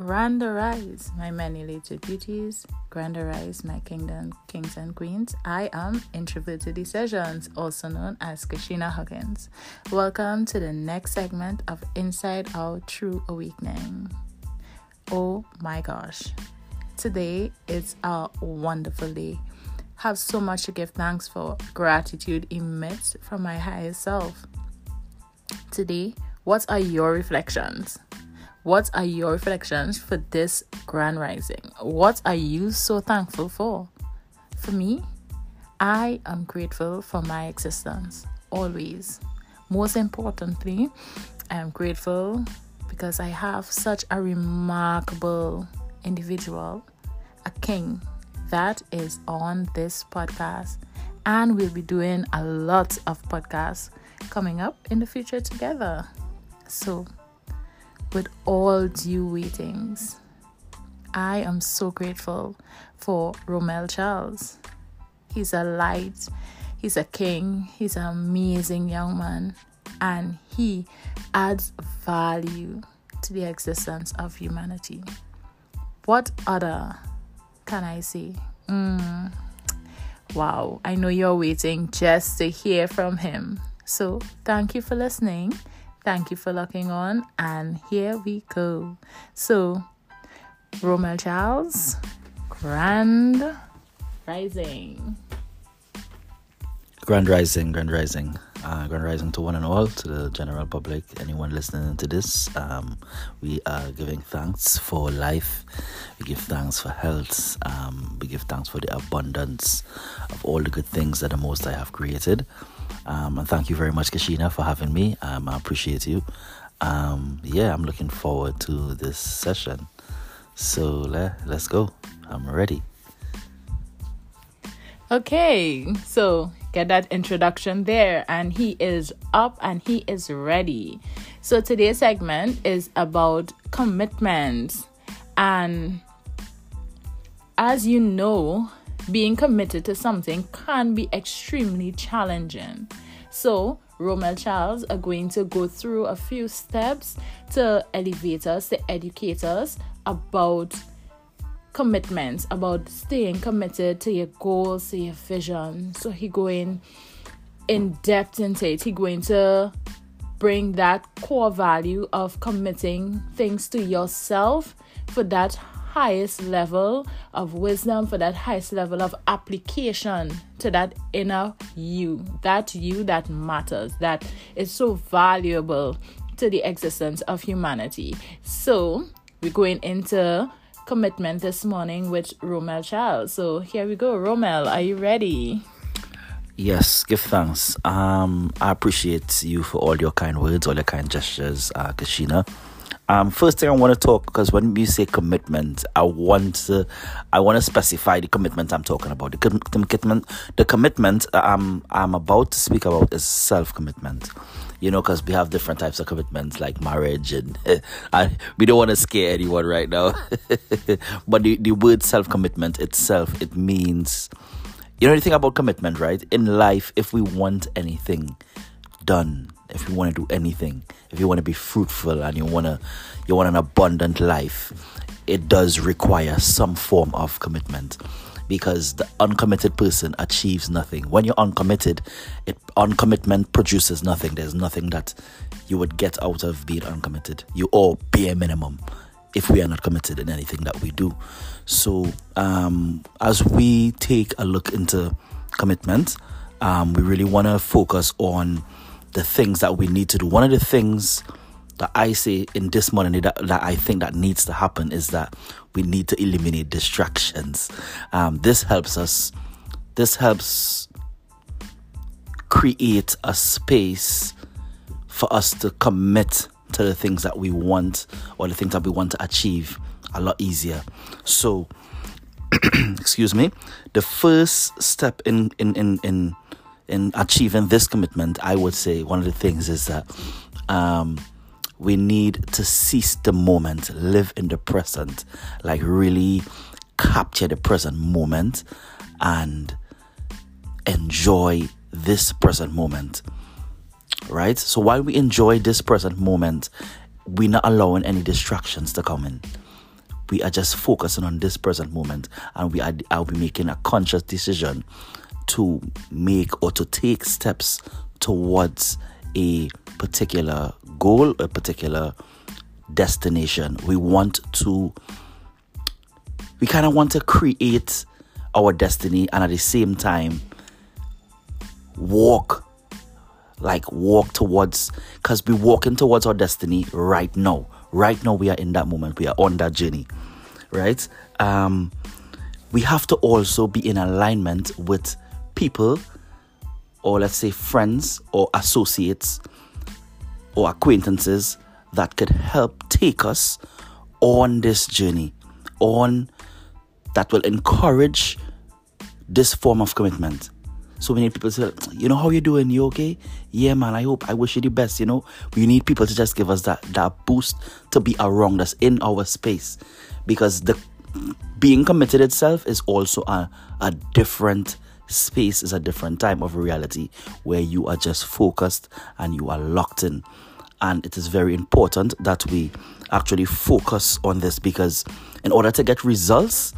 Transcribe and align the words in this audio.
Grand 0.00 0.42
arise, 0.42 1.12
my 1.18 1.30
many 1.30 1.66
little 1.66 1.98
beauties. 1.98 2.66
Grand 2.88 3.18
arise, 3.18 3.62
my 3.62 3.80
kingdom 3.80 4.32
kings 4.46 4.78
and 4.78 4.94
queens. 4.94 5.34
I 5.44 5.68
am 5.74 6.02
Introverted 6.14 6.74
Decisions, 6.74 7.50
also 7.54 7.90
known 7.90 8.16
as 8.22 8.46
Kashina 8.46 8.90
Huggins. 8.90 9.50
Welcome 9.92 10.46
to 10.46 10.58
the 10.58 10.72
next 10.72 11.12
segment 11.12 11.62
of 11.68 11.84
Inside 11.96 12.48
Out 12.54 12.88
True 12.88 13.22
Awakening. 13.28 14.10
Oh 15.12 15.44
my 15.60 15.82
gosh, 15.82 16.22
today 16.96 17.52
is 17.68 17.94
a 18.02 18.30
wonderful 18.40 19.12
day. 19.12 19.38
Have 19.96 20.16
so 20.16 20.40
much 20.40 20.62
to 20.62 20.72
give 20.72 20.90
thanks 20.92 21.28
for. 21.28 21.58
Gratitude 21.74 22.46
emits 22.48 23.16
from 23.20 23.42
my 23.42 23.58
higher 23.58 23.92
self. 23.92 24.46
Today, 25.70 26.14
what 26.44 26.64
are 26.70 26.78
your 26.78 27.12
reflections? 27.12 27.98
What 28.70 28.88
are 28.94 29.04
your 29.04 29.32
reflections 29.32 29.98
for 29.98 30.18
this 30.30 30.62
grand 30.86 31.18
rising? 31.18 31.72
What 31.80 32.22
are 32.24 32.36
you 32.36 32.70
so 32.70 33.00
thankful 33.00 33.48
for? 33.48 33.88
For 34.58 34.70
me, 34.70 35.02
I 35.80 36.20
am 36.24 36.44
grateful 36.44 37.02
for 37.02 37.20
my 37.20 37.46
existence, 37.46 38.28
always. 38.50 39.18
Most 39.70 39.96
importantly, 39.96 40.88
I 41.50 41.56
am 41.56 41.70
grateful 41.70 42.44
because 42.88 43.18
I 43.18 43.26
have 43.26 43.66
such 43.66 44.04
a 44.12 44.22
remarkable 44.22 45.66
individual, 46.04 46.84
a 47.46 47.50
king, 47.62 48.00
that 48.50 48.82
is 48.92 49.18
on 49.26 49.68
this 49.74 50.04
podcast. 50.12 50.76
And 51.26 51.56
we'll 51.56 51.70
be 51.70 51.82
doing 51.82 52.24
a 52.32 52.44
lot 52.44 52.96
of 53.08 53.20
podcasts 53.22 53.90
coming 54.30 54.60
up 54.60 54.76
in 54.92 55.00
the 55.00 55.06
future 55.06 55.40
together. 55.40 56.06
So, 56.68 57.04
with 58.12 58.28
all 58.44 58.88
due 58.88 59.26
waitings. 59.26 60.16
I 61.14 61.38
am 61.38 61.60
so 61.60 61.90
grateful 61.90 62.56
for 62.96 63.32
Romel 63.46 63.90
Charles. 63.90 64.58
He's 65.34 65.52
a 65.52 65.64
light, 65.64 66.28
he's 66.78 66.96
a 66.96 67.04
king, 67.04 67.68
he's 67.76 67.96
an 67.96 68.06
amazing 68.06 68.88
young 68.88 69.18
man, 69.18 69.54
and 70.00 70.38
he 70.56 70.86
adds 71.34 71.72
value 72.04 72.80
to 73.22 73.32
the 73.32 73.44
existence 73.44 74.12
of 74.18 74.36
humanity. 74.36 75.02
What 76.04 76.30
other 76.46 76.96
can 77.66 77.84
I 77.84 78.00
say? 78.00 78.34
Mm. 78.68 79.32
Wow, 80.34 80.80
I 80.84 80.94
know 80.94 81.08
you're 81.08 81.34
waiting 81.34 81.90
just 81.90 82.38
to 82.38 82.48
hear 82.48 82.86
from 82.86 83.16
him. 83.16 83.60
So, 83.84 84.20
thank 84.44 84.74
you 84.74 84.82
for 84.82 84.94
listening. 84.94 85.52
Thank 86.04 86.30
you 86.30 86.36
for 86.36 86.52
locking 86.52 86.90
on, 86.90 87.24
and 87.38 87.78
here 87.90 88.16
we 88.24 88.42
go. 88.54 88.96
So, 89.34 89.84
Romel 90.76 91.20
Charles, 91.20 91.96
Grand 92.48 93.56
Rising. 94.26 95.16
Grand 97.04 97.28
Rising, 97.28 97.72
Grand 97.72 97.90
Rising. 97.90 98.38
Uh, 98.62 98.86
grand 98.88 99.04
Rising 99.04 99.32
to 99.32 99.40
one 99.40 99.54
and 99.56 99.64
all, 99.64 99.86
to 99.86 100.08
the 100.08 100.30
general 100.30 100.66
public, 100.66 101.02
anyone 101.18 101.50
listening 101.50 101.96
to 101.96 102.06
this. 102.06 102.54
Um, 102.56 102.98
we 103.40 103.58
are 103.64 103.90
giving 103.92 104.20
thanks 104.20 104.76
for 104.76 105.10
life. 105.10 105.64
We 106.18 106.26
give 106.26 106.38
thanks 106.38 106.78
for 106.80 106.90
health. 106.90 107.56
Um, 107.64 108.18
we 108.20 108.26
give 108.26 108.42
thanks 108.42 108.68
for 108.68 108.78
the 108.78 108.94
abundance 108.94 109.82
of 110.30 110.44
all 110.44 110.62
the 110.62 110.70
good 110.70 110.84
things 110.86 111.20
that 111.20 111.30
the 111.30 111.38
Most 111.38 111.64
High 111.64 111.72
have 111.72 111.92
created. 111.92 112.44
Um, 113.06 113.38
and 113.38 113.48
thank 113.48 113.70
you 113.70 113.76
very 113.76 113.92
much, 113.92 114.10
Kashina, 114.10 114.50
for 114.52 114.62
having 114.62 114.92
me. 114.92 115.16
Um, 115.22 115.48
I 115.48 115.56
appreciate 115.56 116.06
you. 116.06 116.22
Um, 116.80 117.40
yeah, 117.42 117.72
I'm 117.72 117.84
looking 117.84 118.08
forward 118.08 118.60
to 118.60 118.94
this 118.94 119.18
session. 119.18 119.86
So 120.54 120.90
let, 120.90 121.46
let's 121.46 121.68
go. 121.68 121.90
I'm 122.28 122.48
ready. 122.48 122.82
Okay, 125.10 125.92
so 126.06 126.52
get 126.72 126.86
that 126.88 127.10
introduction 127.10 127.82
there, 127.82 128.24
and 128.28 128.52
he 128.52 128.76
is 128.78 129.12
up 129.34 129.58
and 129.60 129.82
he 129.84 130.04
is 130.06 130.30
ready. 130.30 131.00
So 131.40 131.60
today's 131.60 131.98
segment 131.98 132.64
is 132.64 132.90
about 132.94 133.52
commitments, 133.72 134.86
and 135.36 136.00
as 137.58 137.88
you 137.88 137.98
know, 137.98 138.70
being 139.10 139.36
committed 139.36 139.84
to 139.86 139.94
something 139.94 140.44
can 140.52 140.94
be 140.94 141.08
extremely 141.12 141.92
challenging. 141.92 142.88
So, 143.30 143.78
Romel 143.98 144.36
Charles 144.36 144.84
are 144.84 144.96
going 144.96 145.28
to 145.30 145.44
go 145.44 145.68
through 145.68 146.06
a 146.06 146.16
few 146.16 146.48
steps 146.48 147.16
to 147.52 147.84
elevate 147.92 148.46
us, 148.46 148.70
to 148.70 148.90
educate 148.90 149.44
us 149.44 149.78
about 150.06 150.74
commitments, 151.72 152.46
about 152.50 152.88
staying 152.88 153.40
committed 153.40 154.00
to 154.00 154.10
your 154.10 154.26
goals, 154.38 154.90
to 154.90 154.98
your 154.98 155.14
vision. 155.14 155.94
So 155.94 156.10
he 156.10 156.28
going 156.28 156.80
in 157.68 157.90
depth 158.02 158.40
into 158.40 158.68
it. 158.68 158.82
He 158.82 158.90
going 158.90 159.20
to 159.22 159.72
bring 160.38 160.72
that 160.72 161.06
core 161.20 161.50
value 161.50 162.08
of 162.12 162.40
committing 162.40 163.22
things 163.34 163.68
to 163.68 163.82
yourself 163.82 164.74
for 165.08 165.22
that 165.24 165.58
highest 165.90 166.42
level 166.44 167.04
of 167.34 167.54
wisdom, 167.54 168.06
for 168.06 168.16
that 168.16 168.34
highest 168.34 168.72
level 168.72 169.02
of 169.02 169.12
application 169.26 170.32
to 170.58 170.70
that 170.70 170.94
inner 171.12 171.52
you, 171.74 172.24
that 172.42 172.74
you 172.74 173.02
that 173.04 173.28
matters, 173.28 173.92
that 173.98 174.24
is 174.54 174.70
so 174.70 174.94
valuable 174.94 175.96
to 176.36 176.48
the 176.48 176.62
existence 176.62 177.22
of 177.22 177.42
humanity. 177.42 178.14
So, 178.42 179.04
we're 179.42 179.52
going 179.52 179.78
into 179.82 180.50
commitment 180.86 181.42
this 181.42 181.64
morning 181.64 182.10
with 182.10 182.38
Romel 182.38 182.84
Charles. 182.84 183.32
So, 183.32 183.58
here 183.58 183.86
we 183.86 183.96
go. 183.96 184.16
Romel, 184.16 184.66
are 184.66 184.80
you 184.80 184.96
ready? 184.96 185.62
Yes, 186.56 187.04
give 187.04 187.20
thanks. 187.20 187.76
Um, 187.84 188.52
I 188.60 188.70
appreciate 188.70 189.42
you 189.42 189.62
for 189.62 189.78
all 189.78 189.96
your 189.96 190.12
kind 190.12 190.40
words, 190.40 190.66
all 190.66 190.74
your 190.74 190.84
kind 190.84 191.10
gestures, 191.10 191.72
uh, 191.74 191.92
Kashina. 191.92 192.46
Um, 193.10 193.28
first 193.32 193.58
thing 193.58 193.68
I 193.68 193.72
want 193.72 193.92
to 193.92 193.98
talk 193.98 194.26
because 194.26 194.52
when 194.52 194.72
we 194.72 194.86
say 194.86 195.04
commitment, 195.04 195.84
I 195.96 196.04
want 196.04 196.54
to, 196.66 196.86
I 197.32 197.40
want 197.40 197.56
to 197.56 197.60
specify 197.60 198.20
the 198.20 198.28
commitment 198.28 198.72
I'm 198.72 198.84
talking 198.84 199.10
about. 199.10 199.32
The 199.32 199.38
commitment, 199.38 200.26
the 200.54 200.64
commitment 200.64 201.26
I'm 201.34 201.82
I'm 201.90 202.14
about 202.14 202.52
to 202.52 202.60
speak 202.60 202.84
about 202.84 203.12
is 203.12 203.24
self 203.24 203.74
commitment. 203.74 204.30
You 204.78 204.92
know, 204.92 205.02
because 205.02 205.24
we 205.24 205.32
have 205.32 205.50
different 205.50 205.80
types 205.80 205.98
of 205.98 206.06
commitments 206.06 206.60
like 206.60 206.80
marriage, 206.80 207.32
and 207.32 207.58
we 208.58 208.64
don't 208.64 208.78
want 208.78 208.90
to 208.90 208.96
scare 208.96 209.34
anyone 209.34 209.66
right 209.66 209.88
now. 209.88 210.14
but 211.26 211.42
the 211.42 211.56
the 211.56 211.72
word 211.72 212.04
self 212.04 212.28
commitment 212.28 212.78
itself, 212.78 213.42
it 213.42 213.56
means, 213.56 214.30
you 215.00 215.08
know, 215.08 215.12
anything 215.12 215.32
about 215.32 215.56
commitment, 215.56 215.98
right? 215.98 216.22
In 216.30 216.46
life, 216.46 216.92
if 216.94 217.12
we 217.12 217.22
want 217.22 217.66
anything 217.74 218.36
done 219.04 219.50
if 219.74 219.88
you 219.88 219.94
want 219.94 220.14
to 220.14 220.26
do 220.26 220.34
anything 220.34 220.82
if 221.10 221.20
you 221.20 221.26
want 221.28 221.38
to 221.38 221.42
be 221.42 221.52
fruitful 221.52 222.22
and 222.22 222.36
you 222.36 222.44
want 222.44 222.66
to 222.66 222.78
you 223.26 223.34
want 223.34 223.48
an 223.48 223.56
abundant 223.56 224.20
life 224.20 224.72
it 225.30 225.48
does 225.48 225.78
require 225.78 226.38
some 226.40 226.74
form 226.74 227.14
of 227.14 227.38
commitment. 227.38 227.98
Because 228.48 228.94
the 228.94 229.08
uncommitted 229.20 229.76
person 229.76 230.12
achieves 230.18 230.68
nothing. 230.68 231.04
When 231.04 231.24
you're 231.24 231.38
uncommitted 231.38 232.02
it 232.46 232.58
uncommitment 232.76 233.52
produces 233.52 234.02
nothing. 234.02 234.34
There's 234.34 234.54
nothing 234.54 234.90
that 234.90 235.14
you 235.68 235.78
would 235.78 235.96
get 235.96 236.20
out 236.20 236.42
of 236.42 236.66
being 236.66 236.82
uncommitted. 236.82 237.44
You 237.54 237.68
all 237.70 238.00
bare 238.10 238.34
minimum 238.34 238.80
if 239.36 239.48
we 239.48 239.62
are 239.62 239.68
not 239.68 239.82
committed 239.82 240.18
in 240.18 240.28
anything 240.28 240.64
that 240.64 240.82
we 240.82 240.90
do. 240.90 241.16
So 241.64 242.08
um, 242.34 243.04
as 243.20 243.44
we 243.44 243.92
take 243.92 244.34
a 244.36 244.44
look 244.44 244.72
into 244.72 245.14
commitment 245.52 246.16
um, 246.60 246.92
we 246.92 247.02
really 247.02 247.24
want 247.24 247.46
to 247.46 247.58
focus 247.58 248.12
on 248.18 248.64
the 249.12 249.24
things 249.24 249.60
that 249.60 249.76
we 249.76 249.86
need 249.86 250.08
to 250.10 250.18
do. 250.18 250.26
One 250.26 250.44
of 250.44 250.50
the 250.50 250.64
things 250.64 251.22
that 251.78 251.90
I 251.94 252.12
say 252.12 252.46
in 252.54 252.68
this 252.68 252.92
morning 252.92 253.20
that, 253.22 253.36
that 253.46 253.62
I 253.62 253.74
think 253.74 254.00
that 254.00 254.14
needs 254.14 254.44
to 254.44 254.52
happen 254.52 254.92
is 254.92 255.08
that 255.08 255.34
we 255.74 255.82
need 255.82 256.08
to 256.08 256.22
eliminate 256.22 256.70
distractions. 256.70 257.70
Um, 258.12 258.38
this 258.38 258.62
helps 258.62 258.96
us. 258.96 259.32
This 259.94 260.16
helps 260.16 260.88
create 262.48 263.16
a 263.24 263.34
space 263.34 264.34
for 265.06 265.32
us 265.32 265.52
to 265.60 265.70
commit 265.70 266.48
to 266.72 266.84
the 266.84 266.94
things 266.94 267.22
that 267.22 267.38
we 267.38 267.50
want 267.50 268.06
or 268.38 268.48
the 268.48 268.54
things 268.54 268.72
that 268.72 268.84
we 268.84 268.90
want 268.90 269.12
to 269.12 269.22
achieve 269.22 269.78
a 270.14 270.20
lot 270.20 270.36
easier. 270.38 270.82
So, 271.24 271.68
excuse 272.98 273.34
me, 273.34 273.50
the 273.92 274.02
first 274.02 274.80
step 274.82 275.22
in 275.24 275.50
in 275.58 275.74
in 275.76 275.98
in 276.02 276.36
in 276.90 277.12
achieving 277.14 277.68
this 277.68 277.86
commitment, 277.86 278.38
I 278.42 278.56
would 278.56 278.74
say 278.74 279.02
one 279.02 279.18
of 279.18 279.24
the 279.24 279.32
things 279.32 279.68
is 279.68 279.86
that 279.86 280.06
um, 280.68 281.18
we 281.78 281.96
need 281.96 282.46
to 282.52 282.64
seize 282.64 283.16
the 283.16 283.32
moment, 283.32 283.94
live 283.94 284.32
in 284.36 284.48
the 284.48 284.58
present, 284.58 285.24
like 285.64 285.80
really 285.82 286.42
capture 286.98 287.48
the 287.48 287.56
present 287.56 287.96
moment 287.96 288.64
and 289.20 289.74
enjoy 290.86 291.62
this 291.92 292.32
present 292.32 292.74
moment. 292.74 293.22
Right? 294.28 294.58
So 294.58 294.80
while 294.80 295.02
we 295.02 295.14
enjoy 295.14 295.60
this 295.60 295.80
present 295.80 296.18
moment, 296.18 296.68
we're 297.26 297.48
not 297.48 297.62
allowing 297.64 298.04
any 298.04 298.22
distractions 298.22 298.92
to 298.94 299.02
come 299.02 299.24
in. 299.24 299.40
we 300.30 300.42
are 300.42 300.50
just 300.50 300.76
focusing 300.76 301.24
on 301.24 301.38
this 301.40 301.56
present 301.56 301.92
moment 301.92 302.28
and 302.54 302.72
we 302.72 302.80
are 302.80 302.92
I'll 303.10 303.24
be 303.24 303.38
making 303.38 303.68
a 303.68 303.76
conscious 303.82 304.22
decision 304.22 304.84
to 305.48 305.80
make 306.10 306.62
or 306.62 306.70
to 306.72 306.84
take 306.84 307.24
steps 307.24 307.80
towards 308.20 308.98
a 309.36 309.68
particular 309.98 310.72
goal, 310.98 311.30
a 311.38 311.48
particular 311.48 312.14
destination. 312.94 313.76
We 313.86 313.96
want 313.96 314.40
to 314.52 314.92
we 316.60 316.66
kind 316.66 316.84
of 316.84 316.94
want 316.94 317.12
to 317.12 317.20
create 317.20 318.04
our 318.54 318.72
destiny 318.72 319.28
and 319.32 319.44
at 319.44 319.50
the 319.50 319.56
same 319.56 319.94
time 319.94 320.40
walk 321.96 322.66
like 323.60 323.90
walk 323.92 324.32
towards 324.32 324.90
because 325.14 325.44
we're 325.46 325.54
walking 325.56 325.94
towards 325.96 326.26
our 326.26 326.34
destiny 326.34 326.86
right 326.92 327.34
now. 327.36 327.66
Right 327.92 328.22
now 328.24 328.34
we 328.34 328.48
are 328.50 328.56
in 328.56 328.72
that 328.72 328.88
moment. 328.88 329.18
We 329.18 329.26
are 329.26 329.34
on 329.38 329.56
that 329.58 329.72
journey 329.72 330.06
right? 330.70 331.06
Um 331.38 331.92
we 332.72 332.82
have 332.82 333.06
to 333.08 333.16
also 333.16 333.66
be 333.66 333.86
in 333.86 333.96
alignment 333.96 334.78
with 334.78 335.16
people 335.60 335.98
or 337.02 337.20
let's 337.20 337.36
say 337.36 337.50
friends 337.50 338.20
or 338.32 338.48
associates 338.54 339.40
or 340.54 340.70
acquaintances 340.70 341.58
that 341.92 342.16
could 342.16 342.30
help 342.30 342.88
take 342.88 343.24
us 343.24 343.58
on 344.20 344.60
this 344.62 344.86
journey 344.86 345.34
on 345.80 346.30
that 347.14 347.30
will 347.32 347.42
encourage 347.42 348.38
this 349.28 349.52
form 349.54 349.80
of 349.82 349.94
commitment 349.94 350.50
so 351.00 351.14
many 351.14 351.30
people 351.30 351.50
say, 351.50 351.72
you 351.92 352.10
know 352.10 352.16
how 352.16 352.28
you 352.28 352.42
doing? 352.42 352.68
You 352.68 352.84
okay? 352.86 353.16
Yeah, 353.52 353.72
man. 353.72 353.94
I 353.94 354.02
hope. 354.02 354.28
I 354.28 354.34
wish 354.34 354.54
you 354.54 354.60
the 354.60 354.68
best. 354.68 355.00
You 355.00 355.06
know, 355.06 355.24
we 355.56 355.64
need 355.66 355.86
people 355.86 356.06
to 356.06 356.14
just 356.14 356.36
give 356.36 356.50
us 356.50 356.60
that 356.68 356.82
that 356.92 357.24
boost 357.24 357.56
to 357.92 358.00
be 358.00 358.14
around 358.20 358.60
us 358.60 358.74
in 358.80 359.00
our 359.00 359.24
space, 359.24 359.78
because 360.26 360.60
the 360.60 360.76
being 361.58 361.86
committed 361.86 362.20
itself 362.20 362.66
is 362.66 362.82
also 362.84 363.24
a 363.28 363.48
a 363.80 363.92
different 364.12 364.76
space, 365.10 365.62
is 365.62 365.72
a 365.72 365.80
different 365.80 366.20
time 366.20 366.42
of 366.42 366.56
reality 366.56 367.10
where 367.42 367.60
you 367.60 367.86
are 367.86 367.96
just 367.96 368.26
focused 368.26 368.88
and 369.18 369.34
you 369.34 369.48
are 369.50 369.58
locked 369.58 370.02
in. 370.02 370.22
And 370.82 371.04
it 371.04 371.16
is 371.16 371.26
very 371.26 371.54
important 371.54 372.14
that 372.22 372.46
we 372.50 372.70
actually 373.12 373.44
focus 373.44 374.18
on 374.24 374.40
this 374.40 374.58
because 374.58 375.04
in 375.44 375.52
order 375.52 375.70
to 375.70 375.82
get 375.82 376.04
results, 376.04 376.72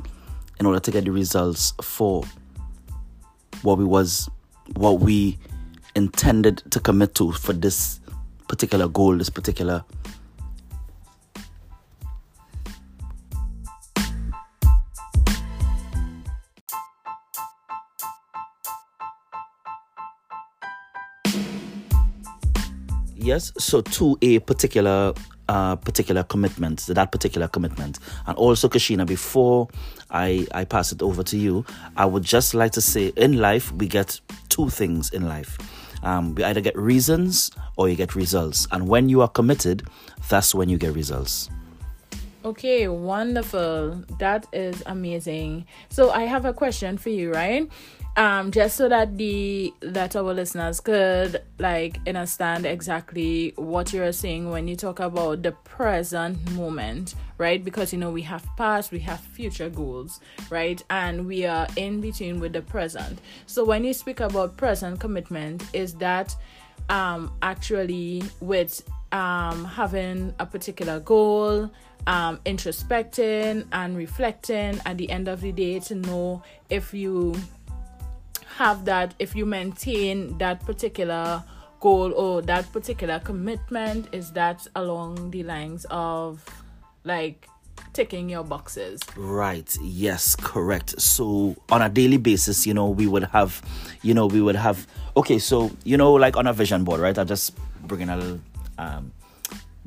in 0.58 0.66
order 0.66 0.80
to 0.80 0.90
get 0.90 1.04
the 1.04 1.12
results 1.12 1.72
for 1.80 2.24
what 3.62 3.78
we 3.78 3.84
was 3.84 4.28
what 4.74 5.00
we 5.00 5.38
intended 5.94 6.62
to 6.70 6.80
commit 6.80 7.14
to 7.16 7.32
for 7.32 7.52
this 7.52 8.00
particular 8.48 8.88
goal, 8.88 9.16
this 9.16 9.30
particular 9.30 9.84
yes 23.32 23.52
so 23.58 23.80
to 23.80 24.16
a 24.22 24.38
particular 24.40 25.12
uh, 25.48 25.76
particular 25.76 26.22
commitment, 26.22 26.86
that 26.86 27.12
particular 27.12 27.48
commitment. 27.48 27.98
And 28.26 28.36
also, 28.38 28.68
Kashina, 28.68 29.06
before 29.06 29.68
I, 30.10 30.46
I 30.54 30.64
pass 30.64 30.92
it 30.92 31.02
over 31.02 31.22
to 31.24 31.36
you, 31.36 31.64
I 31.96 32.06
would 32.06 32.22
just 32.22 32.54
like 32.54 32.72
to 32.72 32.80
say 32.80 33.12
in 33.16 33.38
life, 33.38 33.72
we 33.72 33.86
get 33.88 34.20
two 34.48 34.70
things 34.70 35.10
in 35.10 35.28
life. 35.28 35.58
Um, 36.02 36.34
we 36.34 36.44
either 36.44 36.60
get 36.60 36.76
reasons 36.76 37.50
or 37.76 37.88
you 37.88 37.96
get 37.96 38.14
results. 38.14 38.66
And 38.72 38.88
when 38.88 39.08
you 39.08 39.20
are 39.20 39.28
committed, 39.28 39.86
that's 40.28 40.54
when 40.54 40.68
you 40.68 40.78
get 40.78 40.94
results. 40.94 41.50
Okay, 42.44 42.88
wonderful. 42.88 44.02
That 44.18 44.46
is 44.52 44.82
amazing. 44.86 45.66
So 45.90 46.10
I 46.10 46.22
have 46.24 46.44
a 46.44 46.52
question 46.52 46.98
for 46.98 47.10
you, 47.10 47.32
right? 47.32 47.70
um 48.16 48.50
just 48.50 48.76
so 48.76 48.90
that 48.90 49.16
the 49.16 49.72
that 49.80 50.14
our 50.16 50.34
listeners 50.34 50.80
could 50.80 51.42
like 51.58 51.98
understand 52.06 52.66
exactly 52.66 53.54
what 53.56 53.90
you're 53.92 54.12
saying 54.12 54.50
when 54.50 54.68
you 54.68 54.76
talk 54.76 55.00
about 55.00 55.42
the 55.42 55.52
present 55.64 56.36
moment 56.52 57.14
right 57.38 57.64
because 57.64 57.90
you 57.90 57.98
know 57.98 58.10
we 58.10 58.20
have 58.20 58.44
past 58.58 58.92
we 58.92 58.98
have 58.98 59.18
future 59.18 59.70
goals 59.70 60.20
right 60.50 60.82
and 60.90 61.26
we 61.26 61.46
are 61.46 61.66
in 61.76 62.02
between 62.02 62.38
with 62.38 62.52
the 62.52 62.60
present 62.60 63.18
so 63.46 63.64
when 63.64 63.82
you 63.82 63.94
speak 63.94 64.20
about 64.20 64.58
present 64.58 65.00
commitment 65.00 65.64
is 65.72 65.94
that 65.94 66.36
um 66.90 67.32
actually 67.40 68.22
with 68.40 68.86
um 69.12 69.64
having 69.64 70.34
a 70.38 70.44
particular 70.44 71.00
goal 71.00 71.70
um 72.06 72.38
introspecting 72.46 73.64
and 73.72 73.96
reflecting 73.96 74.80
at 74.86 74.98
the 74.98 75.08
end 75.10 75.28
of 75.28 75.40
the 75.40 75.52
day 75.52 75.78
to 75.78 75.94
know 75.94 76.42
if 76.68 76.92
you 76.92 77.34
have 78.56 78.84
that 78.84 79.14
if 79.18 79.34
you 79.34 79.46
maintain 79.46 80.36
that 80.38 80.60
particular 80.60 81.42
goal 81.80 82.12
or 82.12 82.42
that 82.42 82.70
particular 82.72 83.18
commitment 83.18 84.08
is 84.12 84.30
that 84.32 84.66
along 84.76 85.30
the 85.30 85.42
lines 85.42 85.84
of 85.90 86.44
like 87.04 87.48
ticking 87.92 88.28
your 88.28 88.44
boxes? 88.44 89.00
Right. 89.16 89.76
Yes 89.82 90.36
correct. 90.36 91.00
So 91.00 91.56
on 91.70 91.82
a 91.82 91.88
daily 91.88 92.18
basis 92.18 92.66
you 92.66 92.74
know 92.74 92.88
we 92.88 93.06
would 93.06 93.24
have 93.24 93.60
you 94.02 94.14
know 94.14 94.26
we 94.26 94.40
would 94.40 94.56
have 94.56 94.86
okay 95.16 95.38
so 95.38 95.70
you 95.84 95.96
know 95.96 96.12
like 96.12 96.36
on 96.36 96.46
a 96.46 96.52
vision 96.52 96.84
board 96.84 97.00
right? 97.00 97.16
I'm 97.18 97.26
just 97.26 97.54
bringing 97.86 98.08
a 98.08 98.16
little 98.16 98.40
um 98.78 99.12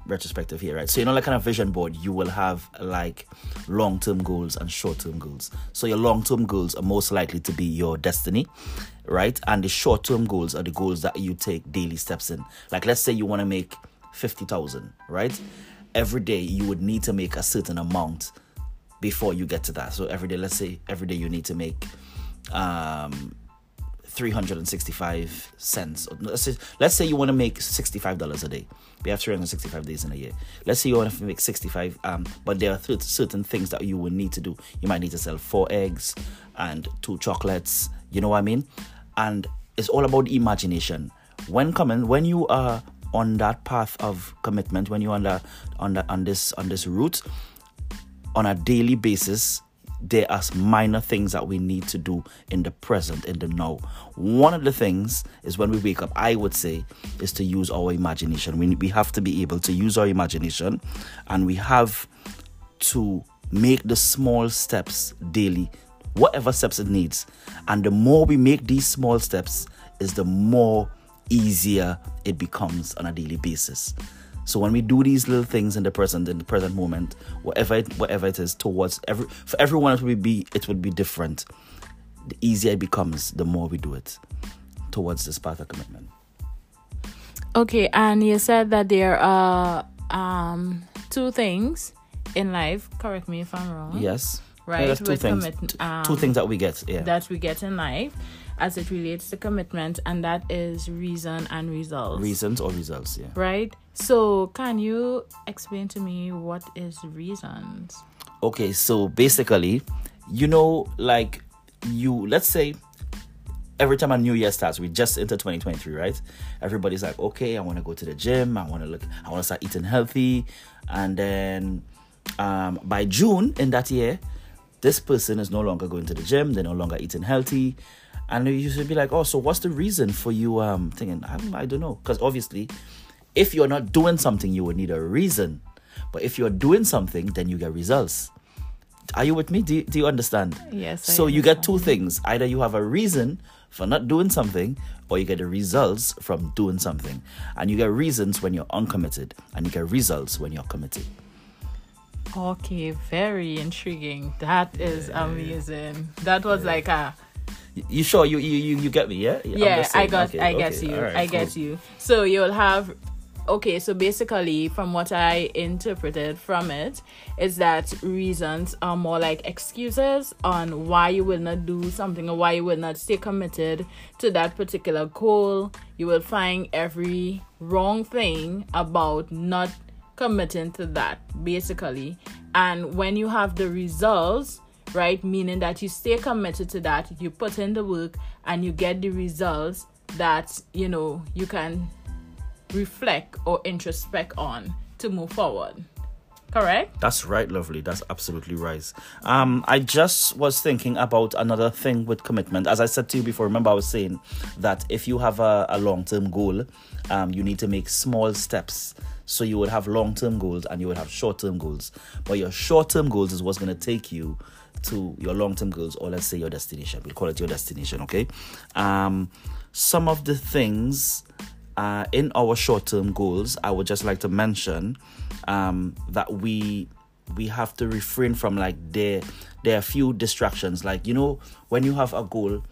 retrospective 0.05 0.61
here, 0.61 0.75
right? 0.75 0.89
So 0.89 0.99
you 1.01 1.05
know, 1.05 1.13
like 1.13 1.23
kind 1.23 1.35
of 1.35 1.43
vision 1.43 1.71
board, 1.71 1.95
you 1.95 2.13
will 2.13 2.29
have 2.29 2.69
like 2.79 3.27
long-term 3.67 4.23
goals 4.23 4.55
and 4.55 4.71
short-term 4.71 5.19
goals. 5.19 5.51
So 5.73 5.87
your 5.87 5.97
long-term 5.97 6.45
goals 6.45 6.75
are 6.75 6.81
most 6.81 7.11
likely 7.11 7.39
to 7.41 7.51
be 7.51 7.65
your 7.65 7.97
destiny, 7.97 8.47
right? 9.05 9.39
And 9.47 9.63
the 9.63 9.69
short-term 9.69 10.25
goals 10.25 10.55
are 10.55 10.63
the 10.63 10.71
goals 10.71 11.01
that 11.01 11.17
you 11.17 11.33
take 11.33 11.71
daily 11.71 11.95
steps 11.95 12.31
in. 12.31 12.43
Like 12.71 12.85
let's 12.85 13.01
say 13.01 13.11
you 13.11 13.25
want 13.25 13.39
to 13.39 13.45
make 13.45 13.73
fifty 14.13 14.45
thousand, 14.45 14.93
right? 15.09 15.39
Every 15.93 16.21
day 16.21 16.39
you 16.39 16.67
would 16.67 16.81
need 16.81 17.03
to 17.03 17.13
make 17.13 17.35
a 17.35 17.43
certain 17.43 17.77
amount 17.77 18.31
before 19.01 19.33
you 19.33 19.45
get 19.45 19.63
to 19.63 19.71
that. 19.73 19.93
So 19.93 20.05
every 20.05 20.27
day, 20.27 20.37
let's 20.37 20.55
say 20.55 20.79
every 20.87 21.07
day 21.07 21.15
you 21.15 21.29
need 21.29 21.45
to 21.45 21.55
make 21.55 21.85
um 22.51 23.35
365 24.15 25.51
cents. 25.57 26.07
Let's 26.19 26.43
say, 26.43 26.55
let's 26.79 26.95
say 26.95 27.05
you 27.05 27.15
want 27.15 27.29
to 27.29 27.33
make 27.33 27.59
$65 27.59 28.43
a 28.43 28.47
day. 28.47 28.67
We 29.03 29.11
have 29.11 29.19
365 29.19 29.85
days 29.85 30.05
in 30.05 30.11
a 30.11 30.15
year. 30.15 30.31
Let's 30.65 30.79
say 30.79 30.89
you 30.89 30.95
want 30.95 31.11
to 31.11 31.23
make 31.23 31.39
65, 31.39 31.99
um, 32.05 32.25
but 32.45 32.59
there 32.59 32.71
are 32.71 32.77
th- 32.77 33.01
certain 33.01 33.43
things 33.43 33.69
that 33.71 33.83
you 33.83 33.97
will 33.97 34.11
need 34.11 34.31
to 34.33 34.41
do. 34.41 34.55
You 34.81 34.87
might 34.87 35.01
need 35.01 35.11
to 35.11 35.17
sell 35.17 35.37
four 35.37 35.67
eggs 35.69 36.15
and 36.57 36.87
two 37.01 37.17
chocolates. 37.17 37.89
You 38.11 38.21
know 38.21 38.29
what 38.29 38.37
I 38.37 38.41
mean? 38.41 38.65
And 39.17 39.47
it's 39.77 39.89
all 39.89 40.05
about 40.05 40.29
imagination. 40.29 41.11
When 41.47 41.73
coming, 41.73 42.07
when 42.07 42.23
you 42.23 42.47
are 42.47 42.81
on 43.13 43.37
that 43.37 43.63
path 43.65 43.95
of 43.99 44.33
commitment, 44.43 44.89
when 44.89 45.01
you're 45.01 45.13
on 45.13 45.23
the, 45.23 45.41
on 45.77 45.93
the, 45.93 46.09
on 46.09 46.23
this 46.23 46.53
on 46.53 46.69
this 46.69 46.87
route, 46.87 47.21
on 48.35 48.45
a 48.45 48.55
daily 48.55 48.95
basis, 48.95 49.61
there 50.01 50.29
are 50.31 50.41
minor 50.55 50.99
things 50.99 51.31
that 51.31 51.47
we 51.47 51.57
need 51.57 51.87
to 51.87 51.97
do 51.97 52.23
in 52.51 52.63
the 52.63 52.71
present, 52.71 53.25
in 53.25 53.39
the 53.39 53.47
now. 53.47 53.77
One 54.15 54.53
of 54.53 54.63
the 54.63 54.71
things 54.71 55.23
is 55.43 55.57
when 55.57 55.71
we 55.71 55.77
wake 55.79 56.01
up, 56.01 56.11
I 56.15 56.35
would 56.35 56.53
say, 56.53 56.85
is 57.19 57.31
to 57.33 57.43
use 57.43 57.69
our 57.69 57.91
imagination. 57.91 58.57
We, 58.57 58.75
we 58.75 58.87
have 58.89 59.11
to 59.13 59.21
be 59.21 59.41
able 59.41 59.59
to 59.59 59.71
use 59.71 59.97
our 59.97 60.07
imagination 60.07 60.81
and 61.27 61.45
we 61.45 61.55
have 61.55 62.07
to 62.79 63.23
make 63.51 63.83
the 63.83 63.95
small 63.95 64.49
steps 64.49 65.13
daily, 65.31 65.71
whatever 66.13 66.51
steps 66.51 66.79
it 66.79 66.87
needs. 66.87 67.25
And 67.67 67.83
the 67.83 67.91
more 67.91 68.25
we 68.25 68.37
make 68.37 68.67
these 68.67 68.85
small 68.85 69.19
steps, 69.19 69.67
is 69.99 70.13
the 70.13 70.25
more 70.25 70.89
easier 71.29 71.97
it 72.25 72.37
becomes 72.37 72.93
on 72.95 73.05
a 73.05 73.11
daily 73.11 73.37
basis. 73.37 73.93
So 74.45 74.59
when 74.59 74.71
we 74.71 74.81
do 74.81 75.03
these 75.03 75.27
little 75.27 75.43
things 75.43 75.75
in 75.75 75.83
the 75.83 75.91
present, 75.91 76.29
in 76.29 76.37
the 76.37 76.43
present 76.43 76.75
moment, 76.75 77.15
whatever 77.41 77.75
it, 77.75 77.91
whatever 77.97 78.27
it 78.27 78.39
is 78.39 78.53
towards 78.53 78.99
every 79.07 79.27
for 79.27 79.59
everyone 79.59 79.93
it 79.93 80.01
would 80.01 80.21
be 80.21 80.45
it 80.53 80.67
would 80.67 80.81
be 80.81 80.91
different. 80.91 81.45
The 82.27 82.37
easier 82.41 82.73
it 82.73 82.79
becomes, 82.79 83.31
the 83.31 83.45
more 83.45 83.67
we 83.67 83.77
do 83.77 83.93
it 83.93 84.17
towards 84.91 85.25
this 85.25 85.37
path 85.39 85.59
of 85.59 85.67
commitment. 85.67 86.09
Okay, 87.55 87.89
and 87.93 88.25
you 88.25 88.39
said 88.39 88.69
that 88.69 88.89
there 88.89 89.17
are 89.17 89.85
um 90.11 90.83
two 91.09 91.31
things 91.31 91.93
in 92.35 92.51
life. 92.51 92.89
Correct 92.99 93.27
me 93.27 93.41
if 93.41 93.53
I'm 93.53 93.71
wrong. 93.71 93.97
Yes. 93.97 94.41
Right. 94.67 94.87
Yeah, 94.87 94.95
two 94.95 95.15
things. 95.15 95.45
Commit, 95.45 95.81
um, 95.81 96.03
two 96.03 96.15
things 96.15 96.35
that 96.35 96.47
we 96.47 96.57
get. 96.57 96.83
Yeah. 96.87 97.01
That 97.01 97.29
we 97.29 97.37
get 97.37 97.61
in 97.61 97.77
life 97.77 98.13
as 98.57 98.77
it 98.77 98.89
relates 98.89 99.29
to 99.29 99.37
commitment, 99.37 99.99
and 100.05 100.23
that 100.23 100.43
is 100.49 100.89
reason 100.89 101.47
and 101.51 101.69
results. 101.69 102.21
Reasons 102.21 102.61
or 102.61 102.71
results, 102.71 103.17
yeah. 103.17 103.27
Right? 103.35 103.73
So, 103.93 104.47
can 104.47 104.79
you 104.79 105.25
explain 105.47 105.87
to 105.89 105.99
me 105.99 106.31
what 106.31 106.63
is 106.75 107.03
reasons? 107.03 107.97
Okay, 108.43 108.71
so 108.71 109.07
basically, 109.07 109.81
you 110.31 110.47
know, 110.47 110.87
like 110.97 111.41
you, 111.87 112.27
let's 112.27 112.47
say, 112.47 112.75
every 113.79 113.97
time 113.97 114.11
a 114.11 114.17
new 114.17 114.33
year 114.33 114.51
starts, 114.51 114.79
we 114.79 114.89
just 114.89 115.17
enter 115.17 115.35
2023, 115.35 115.93
right? 115.93 116.21
Everybody's 116.61 117.03
like, 117.03 117.17
okay, 117.19 117.57
I 117.57 117.61
want 117.61 117.77
to 117.77 117.83
go 117.83 117.93
to 117.93 118.05
the 118.05 118.13
gym, 118.13 118.57
I 118.57 118.67
want 118.67 118.83
to 118.83 118.89
look, 118.89 119.01
I 119.25 119.29
want 119.29 119.39
to 119.39 119.43
start 119.43 119.63
eating 119.63 119.83
healthy, 119.83 120.45
and 120.89 121.17
then 121.17 121.83
um, 122.39 122.79
by 122.83 123.05
June 123.05 123.53
in 123.57 123.69
that 123.71 123.91
year, 123.91 124.19
this 124.81 124.99
person 124.99 125.39
is 125.39 125.49
no 125.49 125.61
longer 125.61 125.87
going 125.87 126.05
to 126.05 126.13
the 126.13 126.23
gym, 126.23 126.53
they're 126.53 126.63
no 126.63 126.73
longer 126.73 126.97
eating 126.99 127.23
healthy. 127.23 127.75
And 128.29 128.47
you 128.47 128.69
should 128.69 128.87
be 128.87 128.95
like, 128.95 129.13
oh, 129.13 129.23
so 129.23 129.37
what's 129.37 129.59
the 129.59 129.69
reason 129.69 130.11
for 130.11 130.31
you 130.31 130.59
um 130.59 130.91
thinking? 130.91 131.23
I 131.23 131.37
don't, 131.37 131.55
I 131.55 131.65
don't 131.65 131.79
know. 131.79 131.99
Because 132.01 132.21
obviously, 132.21 132.69
if 133.35 133.53
you're 133.53 133.67
not 133.67 133.91
doing 133.91 134.17
something, 134.17 134.51
you 134.51 134.63
would 134.63 134.77
need 134.77 134.91
a 134.91 135.01
reason. 135.01 135.61
But 136.11 136.23
if 136.23 136.37
you're 136.37 136.49
doing 136.49 136.83
something, 136.83 137.27
then 137.27 137.49
you 137.49 137.57
get 137.57 137.73
results. 137.73 138.31
Are 139.13 139.23
you 139.23 139.35
with 139.35 139.51
me? 139.51 139.61
Do 139.61 139.75
you, 139.75 139.83
do 139.83 139.99
you 139.99 140.07
understand? 140.07 140.59
Yes. 140.71 141.07
I 141.09 141.13
So 141.13 141.27
you 141.27 141.41
get 141.41 141.61
two 141.61 141.77
things. 141.77 142.19
Either 142.25 142.45
you 142.45 142.61
have 142.61 142.73
a 142.73 142.83
reason 142.83 143.41
for 143.69 143.85
not 143.85 144.07
doing 144.07 144.29
something, 144.29 144.77
or 145.09 145.19
you 145.19 145.25
get 145.25 145.37
the 145.37 145.45
results 145.45 146.15
from 146.21 146.51
doing 146.55 146.79
something. 146.79 147.21
And 147.55 147.69
you 147.69 147.77
get 147.77 147.91
reasons 147.91 148.41
when 148.41 148.53
you're 148.53 148.65
uncommitted, 148.71 149.35
and 149.53 149.65
you 149.65 149.71
get 149.71 149.91
results 149.91 150.39
when 150.39 150.51
you're 150.51 150.63
committed. 150.63 151.05
Okay, 152.35 152.91
very 152.91 153.59
intriguing. 153.59 154.33
That 154.39 154.79
is 154.79 155.09
amazing. 155.09 156.09
That 156.23 156.43
was 156.43 156.65
like 156.65 156.87
a 156.87 157.13
You 157.89 158.03
sure 158.03 158.25
you 158.25 158.37
you 158.37 158.57
you, 158.57 158.77
you 158.77 158.89
get 158.89 159.09
me? 159.09 159.15
Yeah. 159.15 159.41
Yeah. 159.43 159.87
I 159.93 160.07
got 160.07 160.29
Okay, 160.29 160.39
I 160.39 160.53
get 160.53 160.81
you. 160.81 160.95
right, 160.95 161.15
I 161.15 161.25
get 161.25 161.55
you. 161.55 161.77
So 161.97 162.23
you'll 162.23 162.53
have 162.53 162.95
okay. 163.49 163.79
So 163.79 163.93
basically, 163.93 164.69
from 164.69 164.93
what 164.93 165.11
I 165.11 165.49
interpreted 165.53 166.37
from 166.37 166.71
it, 166.71 167.01
is 167.37 167.57
that 167.57 167.93
reasons 168.01 168.75
are 168.81 168.95
more 168.95 169.19
like 169.19 169.45
excuses 169.45 170.33
on 170.43 170.87
why 170.87 171.09
you 171.09 171.25
will 171.25 171.39
not 171.39 171.65
do 171.65 171.91
something 171.91 172.29
or 172.29 172.37
why 172.37 172.53
you 172.53 172.63
will 172.63 172.77
not 172.77 172.97
stay 172.97 173.17
committed 173.17 173.85
to 174.19 174.31
that 174.31 174.55
particular 174.55 175.07
goal. 175.07 175.71
You 175.97 176.07
will 176.07 176.21
find 176.21 176.69
every 176.71 177.43
wrong 177.59 178.05
thing 178.05 178.65
about 178.73 179.31
not 179.31 179.69
committing 180.15 180.71
to 180.71 180.85
that 180.85 181.19
basically 181.43 182.17
and 182.53 182.95
when 182.95 183.17
you 183.17 183.27
have 183.27 183.55
the 183.55 183.69
results 183.69 184.61
right 184.95 185.23
meaning 185.23 185.59
that 185.59 185.81
you 185.81 185.89
stay 185.89 186.17
committed 186.17 186.69
to 186.69 186.79
that 186.79 187.11
you 187.19 187.29
put 187.29 187.59
in 187.59 187.73
the 187.73 187.83
work 187.83 188.15
and 188.45 188.63
you 188.63 188.71
get 188.71 189.01
the 189.01 189.09
results 189.09 189.85
that 190.17 190.59
you 190.73 190.87
know 190.87 191.21
you 191.33 191.45
can 191.45 191.87
reflect 192.73 193.37
or 193.45 193.61
introspect 193.65 194.33
on 194.37 194.73
to 194.97 195.09
move 195.09 195.31
forward 195.31 195.83
correct 196.51 197.01
That's 197.01 197.25
right, 197.25 197.51
lovely. 197.51 197.81
That's 197.81 198.01
absolutely 198.09 198.55
right. 198.55 198.93
Um, 199.23 199.65
I 199.67 199.79
just 199.79 200.37
was 200.37 200.61
thinking 200.61 200.95
about 200.95 201.33
another 201.33 201.69
thing 201.69 202.05
with 202.05 202.23
commitment. 202.23 202.65
As 202.65 202.79
I 202.79 202.85
said 202.85 203.09
to 203.09 203.17
you 203.17 203.23
before, 203.23 203.45
remember 203.45 203.71
I 203.71 203.73
was 203.73 203.87
saying 203.87 204.19
that 204.59 204.85
if 204.87 205.05
you 205.05 205.17
have 205.17 205.41
a, 205.41 205.65
a 205.67 205.77
long 205.77 206.05
term 206.05 206.29
goal, 206.29 206.63
um, 207.09 207.33
you 207.33 207.43
need 207.43 207.59
to 207.59 207.67
make 207.67 207.89
small 207.89 208.33
steps. 208.33 208.95
So 209.25 209.43
you 209.43 209.57
would 209.57 209.69
have 209.69 209.87
long 209.87 210.15
term 210.15 210.39
goals 210.39 210.65
and 210.65 210.79
you 210.79 210.87
would 210.87 210.97
have 210.97 211.09
short 211.09 211.39
term 211.39 211.57
goals. 211.57 211.91
But 212.23 212.37
your 212.37 212.51
short 212.51 212.89
term 212.89 213.09
goals 213.09 213.33
is 213.33 213.43
what's 213.43 213.57
going 213.57 213.75
to 213.75 213.79
take 213.79 214.11
you 214.13 214.37
to 214.85 215.15
your 215.19 215.33
long 215.33 215.55
term 215.55 215.69
goals, 215.69 215.95
or 215.95 216.09
let's 216.09 216.25
say 216.25 216.37
your 216.37 216.49
destination. 216.49 217.01
We'll 217.03 217.13
call 217.13 217.29
it 217.29 217.39
your 217.39 217.47
destination, 217.47 218.01
okay? 218.01 218.27
Um, 218.75 219.29
some 219.71 220.07
of 220.07 220.25
the 220.25 220.35
things 220.35 221.23
uh, 221.77 222.05
in 222.11 222.31
our 222.35 222.55
short-term 222.55 223.11
goals, 223.13 223.57
I 223.63 223.71
would 223.71 223.87
just 223.87 224.03
like 224.03 224.19
to 224.19 224.29
mention 224.29 224.97
um, 225.47 225.95
that 226.09 226.31
we 226.31 226.87
we 227.35 227.47
have 227.47 227.73
to 227.73 227.87
refrain 227.87 228.35
from 228.35 228.55
like 228.55 228.75
there 228.91 229.21
there 229.63 229.77
are 229.77 229.81
few 229.81 230.13
distractions. 230.13 230.85
Like 230.85 231.07
you 231.07 231.13
know, 231.13 231.39
when 231.69 231.83
you 231.83 231.93
have 231.93 232.13
a 232.13 232.23
goal, 232.23 232.63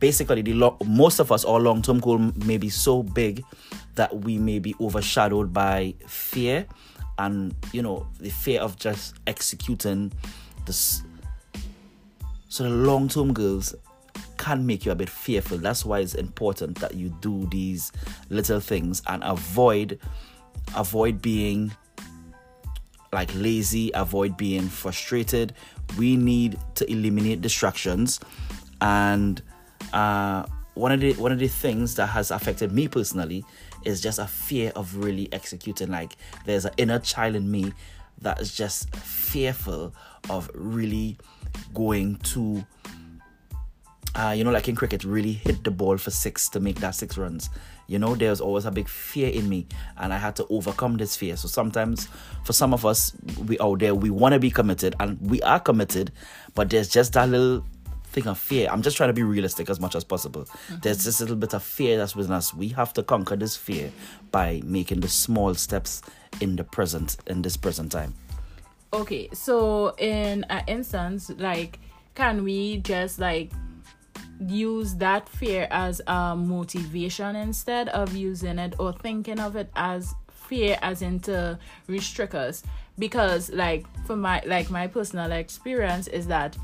basically 0.00 0.42
the 0.42 0.54
lo- 0.54 0.78
most 0.84 1.18
of 1.18 1.30
us 1.30 1.44
our 1.44 1.60
long-term 1.60 2.00
goal 2.00 2.18
may 2.44 2.58
be 2.58 2.68
so 2.68 3.02
big 3.02 3.44
that 3.94 4.24
we 4.24 4.38
may 4.38 4.58
be 4.58 4.74
overshadowed 4.80 5.52
by 5.52 5.94
fear 6.06 6.66
and 7.18 7.54
you 7.72 7.82
know 7.82 8.06
the 8.18 8.30
fear 8.30 8.60
of 8.60 8.76
just 8.76 9.14
executing 9.26 10.12
this. 10.66 11.02
So 12.52 12.64
the 12.64 12.68
long-term 12.68 13.32
goals 13.32 13.74
can 14.36 14.66
make 14.66 14.84
you 14.84 14.92
a 14.92 14.94
bit 14.94 15.08
fearful. 15.08 15.56
That's 15.56 15.86
why 15.86 16.00
it's 16.00 16.14
important 16.14 16.78
that 16.80 16.92
you 16.92 17.08
do 17.22 17.46
these 17.46 17.90
little 18.28 18.60
things 18.60 19.00
and 19.06 19.24
avoid 19.24 19.98
avoid 20.76 21.22
being 21.22 21.74
like 23.10 23.30
lazy, 23.34 23.90
avoid 23.94 24.36
being 24.36 24.68
frustrated. 24.68 25.54
We 25.96 26.14
need 26.18 26.58
to 26.74 26.92
eliminate 26.92 27.40
distractions 27.40 28.20
and 28.82 29.40
uh 29.94 30.44
one 30.74 30.92
of 30.92 31.00
the 31.00 31.14
one 31.14 31.32
of 31.32 31.38
the 31.38 31.48
things 31.48 31.94
that 31.94 32.08
has 32.08 32.30
affected 32.30 32.70
me 32.70 32.86
personally 32.86 33.46
is 33.86 34.02
just 34.02 34.18
a 34.18 34.26
fear 34.26 34.72
of 34.76 34.94
really 34.98 35.32
executing 35.32 35.88
like 35.88 36.16
there's 36.44 36.66
an 36.66 36.74
inner 36.76 36.98
child 36.98 37.34
in 37.34 37.50
me 37.50 37.72
that 38.20 38.42
is 38.42 38.54
just 38.54 38.94
fearful 38.94 39.94
of 40.28 40.50
really 40.52 41.16
going 41.74 42.16
to 42.16 42.64
uh, 44.14 44.34
you 44.36 44.44
know, 44.44 44.50
like 44.50 44.68
in 44.68 44.76
cricket, 44.76 45.04
really 45.04 45.32
hit 45.32 45.64
the 45.64 45.70
ball 45.70 45.96
for 45.96 46.10
six 46.10 46.48
to 46.50 46.60
make 46.60 46.80
that 46.80 46.94
six 46.94 47.16
runs. 47.16 47.48
You 47.86 47.98
know, 47.98 48.14
there's 48.14 48.40
always 48.40 48.64
a 48.66 48.70
big 48.70 48.88
fear 48.88 49.30
in 49.30 49.48
me, 49.48 49.66
and 49.96 50.12
I 50.12 50.18
had 50.18 50.36
to 50.36 50.46
overcome 50.50 50.96
this 50.98 51.16
fear. 51.16 51.36
So 51.36 51.48
sometimes, 51.48 52.08
for 52.44 52.52
some 52.52 52.74
of 52.74 52.84
us, 52.84 53.12
we 53.46 53.58
out 53.58 53.78
there, 53.78 53.94
we 53.94 54.10
want 54.10 54.34
to 54.34 54.38
be 54.38 54.50
committed, 54.50 54.94
and 55.00 55.18
we 55.20 55.40
are 55.42 55.60
committed, 55.60 56.12
but 56.54 56.70
there's 56.70 56.88
just 56.88 57.14
that 57.14 57.28
little 57.28 57.64
thing 58.04 58.26
of 58.26 58.38
fear. 58.38 58.68
I'm 58.70 58.82
just 58.82 58.98
trying 58.98 59.08
to 59.08 59.14
be 59.14 59.22
realistic 59.22 59.70
as 59.70 59.80
much 59.80 59.94
as 59.94 60.04
possible. 60.04 60.46
There's 60.82 61.04
this 61.04 61.20
little 61.20 61.36
bit 61.36 61.54
of 61.54 61.62
fear 61.62 61.96
that's 61.96 62.14
within 62.14 62.32
us. 62.32 62.52
We 62.52 62.68
have 62.68 62.92
to 62.94 63.02
conquer 63.02 63.36
this 63.36 63.56
fear 63.56 63.90
by 64.30 64.60
making 64.64 65.00
the 65.00 65.08
small 65.08 65.54
steps 65.54 66.02
in 66.40 66.56
the 66.56 66.64
present, 66.64 67.16
in 67.26 67.40
this 67.40 67.56
present 67.56 67.92
time. 67.92 68.14
Okay 68.92 69.28
so 69.32 69.94
in 69.98 70.44
an 70.50 70.62
instance 70.66 71.30
like 71.38 71.78
can 72.14 72.44
we 72.44 72.78
just 72.78 73.18
like 73.18 73.52
use 74.46 74.94
that 74.96 75.28
fear 75.28 75.68
as 75.70 76.00
a 76.06 76.34
motivation 76.36 77.36
instead 77.36 77.88
of 77.90 78.14
using 78.14 78.58
it 78.58 78.74
or 78.78 78.92
thinking 78.92 79.38
of 79.40 79.56
it 79.56 79.70
as 79.76 80.14
fear 80.30 80.76
as 80.82 81.00
into 81.00 81.58
restrict 81.86 82.34
us 82.34 82.62
because 82.98 83.50
like 83.50 83.86
for 84.04 84.16
my 84.16 84.42
like 84.46 84.68
my 84.68 84.86
personal 84.86 85.30
experience 85.32 86.06
is 86.08 86.26
that 86.26 86.56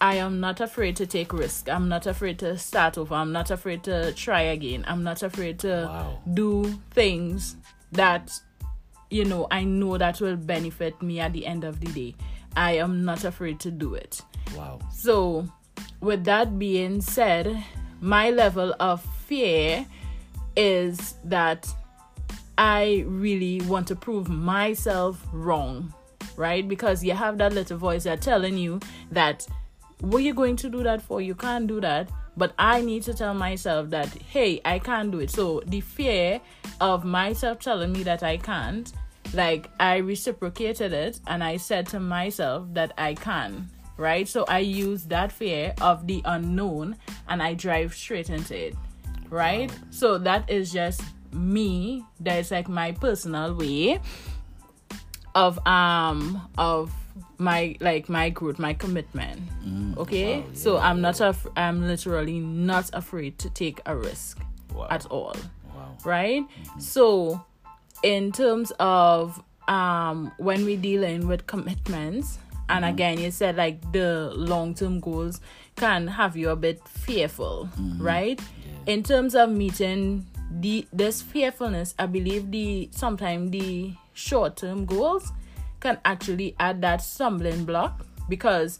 I 0.00 0.16
am 0.16 0.38
not 0.40 0.60
afraid 0.60 0.96
to 0.96 1.06
take 1.06 1.32
risk. 1.32 1.68
I'm 1.70 1.88
not 1.88 2.06
afraid 2.06 2.38
to 2.40 2.58
start 2.58 2.98
over. 2.98 3.14
I'm 3.14 3.32
not 3.32 3.50
afraid 3.50 3.84
to 3.84 4.12
try 4.12 4.42
again. 4.42 4.84
I'm 4.86 5.02
not 5.02 5.22
afraid 5.22 5.58
to 5.60 5.86
Wow. 5.88 6.18
do 6.34 6.64
things 6.90 7.56
that 7.92 8.30
you 9.14 9.24
know 9.24 9.46
I 9.52 9.62
know 9.62 9.96
that 9.96 10.20
will 10.20 10.34
benefit 10.34 11.00
me 11.00 11.20
at 11.20 11.32
the 11.32 11.46
end 11.46 11.62
of 11.62 11.78
the 11.78 11.86
day. 11.86 12.16
I 12.56 12.72
am 12.78 13.04
not 13.04 13.22
afraid 13.24 13.60
to 13.60 13.70
do 13.70 13.94
it. 13.94 14.20
Wow. 14.56 14.80
So, 14.92 15.46
with 16.00 16.24
that 16.24 16.58
being 16.58 17.00
said, 17.00 17.64
my 18.00 18.30
level 18.30 18.74
of 18.80 19.04
fear 19.26 19.86
is 20.56 21.14
that 21.24 21.72
I 22.58 23.04
really 23.06 23.60
want 23.62 23.86
to 23.88 23.96
prove 23.96 24.28
myself 24.28 25.24
wrong, 25.32 25.94
right? 26.36 26.66
Because 26.66 27.04
you 27.04 27.12
have 27.12 27.38
that 27.38 27.52
little 27.52 27.78
voice 27.78 28.04
that 28.04 28.20
telling 28.20 28.58
you 28.58 28.80
that 29.12 29.46
what 30.00 30.24
you 30.24 30.34
going 30.34 30.56
to 30.56 30.68
do 30.68 30.82
that 30.82 31.00
for? 31.00 31.20
You 31.20 31.36
can't 31.36 31.68
do 31.68 31.80
that. 31.80 32.10
But 32.36 32.52
I 32.58 32.80
need 32.80 33.04
to 33.04 33.14
tell 33.14 33.32
myself 33.32 33.90
that, 33.90 34.08
hey, 34.08 34.60
I 34.64 34.80
can't 34.80 35.12
do 35.12 35.20
it. 35.20 35.30
So 35.30 35.62
the 35.66 35.80
fear 35.80 36.40
of 36.80 37.04
myself 37.04 37.60
telling 37.60 37.92
me 37.92 38.02
that 38.02 38.24
I 38.24 38.38
can't, 38.38 38.92
like 39.34 39.68
I 39.80 39.96
reciprocated 39.98 40.92
it 40.92 41.20
and 41.26 41.42
I 41.44 41.56
said 41.58 41.86
to 41.88 42.00
myself 42.00 42.66
that 42.72 42.92
I 42.96 43.14
can, 43.14 43.68
right? 43.96 44.26
So 44.28 44.44
I 44.48 44.60
use 44.60 45.04
that 45.04 45.32
fear 45.32 45.74
of 45.80 46.06
the 46.06 46.22
unknown 46.24 46.96
and 47.28 47.42
I 47.42 47.54
drive 47.54 47.94
straight 47.94 48.30
into 48.30 48.56
it, 48.68 48.76
right? 49.30 49.70
So 49.90 50.18
that 50.18 50.48
is 50.50 50.72
just 50.72 51.02
me. 51.32 52.04
That's 52.20 52.50
like 52.50 52.68
my 52.68 52.92
personal 52.92 53.54
way 53.54 54.00
of 55.34 55.58
um 55.66 56.40
of 56.58 56.92
my 57.38 57.74
like 57.80 58.08
my 58.08 58.30
growth 58.30 58.58
my 58.60 58.72
commitment 58.72 59.40
okay 59.98 60.38
wow, 60.38 60.44
so 60.52 60.78
i'm 60.78 61.00
not 61.00 61.20
af- 61.20 61.46
i'm 61.56 61.84
literally 61.88 62.38
not 62.38 62.88
afraid 62.92 63.36
to 63.38 63.50
take 63.50 63.80
a 63.86 63.96
risk 63.96 64.38
Wow. 64.72 64.86
at 64.90 65.06
all 65.06 65.34
Wow. 65.74 65.96
right 66.04 66.42
so 66.78 67.44
in 68.04 68.30
terms 68.30 68.70
of 68.78 69.42
um 69.66 70.30
when 70.36 70.64
we're 70.64 70.76
dealing 70.76 71.26
with 71.26 71.46
commitments 71.46 72.38
and 72.68 72.84
mm-hmm. 72.84 72.94
again 72.94 73.18
you 73.18 73.30
said 73.30 73.56
like 73.56 73.80
the 73.92 74.30
long-term 74.36 75.00
goals 75.00 75.40
can 75.74 76.06
have 76.06 76.36
you 76.36 76.50
a 76.50 76.56
bit 76.56 76.86
fearful 76.86 77.68
mm-hmm. 77.76 78.00
right? 78.00 78.40
In 78.86 79.02
terms 79.02 79.34
of 79.34 79.50
meeting 79.50 80.26
the 80.60 80.86
this 80.92 81.22
fearfulness 81.22 81.94
i 81.98 82.06
believe 82.06 82.50
the 82.50 82.88
sometimes 82.92 83.50
the 83.50 83.92
short-term 84.12 84.84
goals 84.84 85.32
can 85.80 85.98
actually 86.04 86.54
add 86.60 86.80
that 86.80 87.02
stumbling 87.02 87.64
block 87.64 88.06
because 88.28 88.78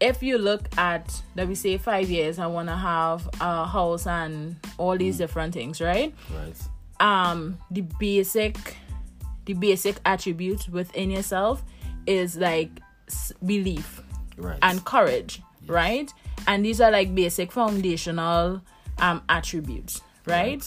if 0.00 0.22
you 0.22 0.38
look 0.38 0.66
at 0.76 1.22
let 1.36 1.48
me 1.48 1.54
say 1.54 1.76
five 1.78 2.10
years 2.10 2.38
i 2.38 2.46
want 2.46 2.68
to 2.68 2.74
have 2.74 3.28
a 3.40 3.64
house 3.64 4.06
and 4.06 4.56
all 4.76 4.96
these 4.96 5.16
mm. 5.16 5.18
different 5.18 5.54
things 5.54 5.80
right? 5.80 6.12
Right. 6.34 6.56
Um 7.00 7.58
the 7.70 7.82
basic 7.98 8.76
the 9.46 9.52
basic 9.54 9.96
attributes 10.04 10.68
within 10.68 11.10
yourself 11.10 11.62
is 12.06 12.36
like 12.36 12.70
belief 13.44 14.00
Right. 14.36 14.58
and 14.62 14.84
courage, 14.84 15.42
right? 15.66 16.10
And 16.46 16.64
these 16.64 16.80
are 16.80 16.90
like 16.90 17.14
basic 17.14 17.52
foundational 17.52 18.62
um 18.98 19.22
attributes, 19.28 20.00
right? 20.26 20.64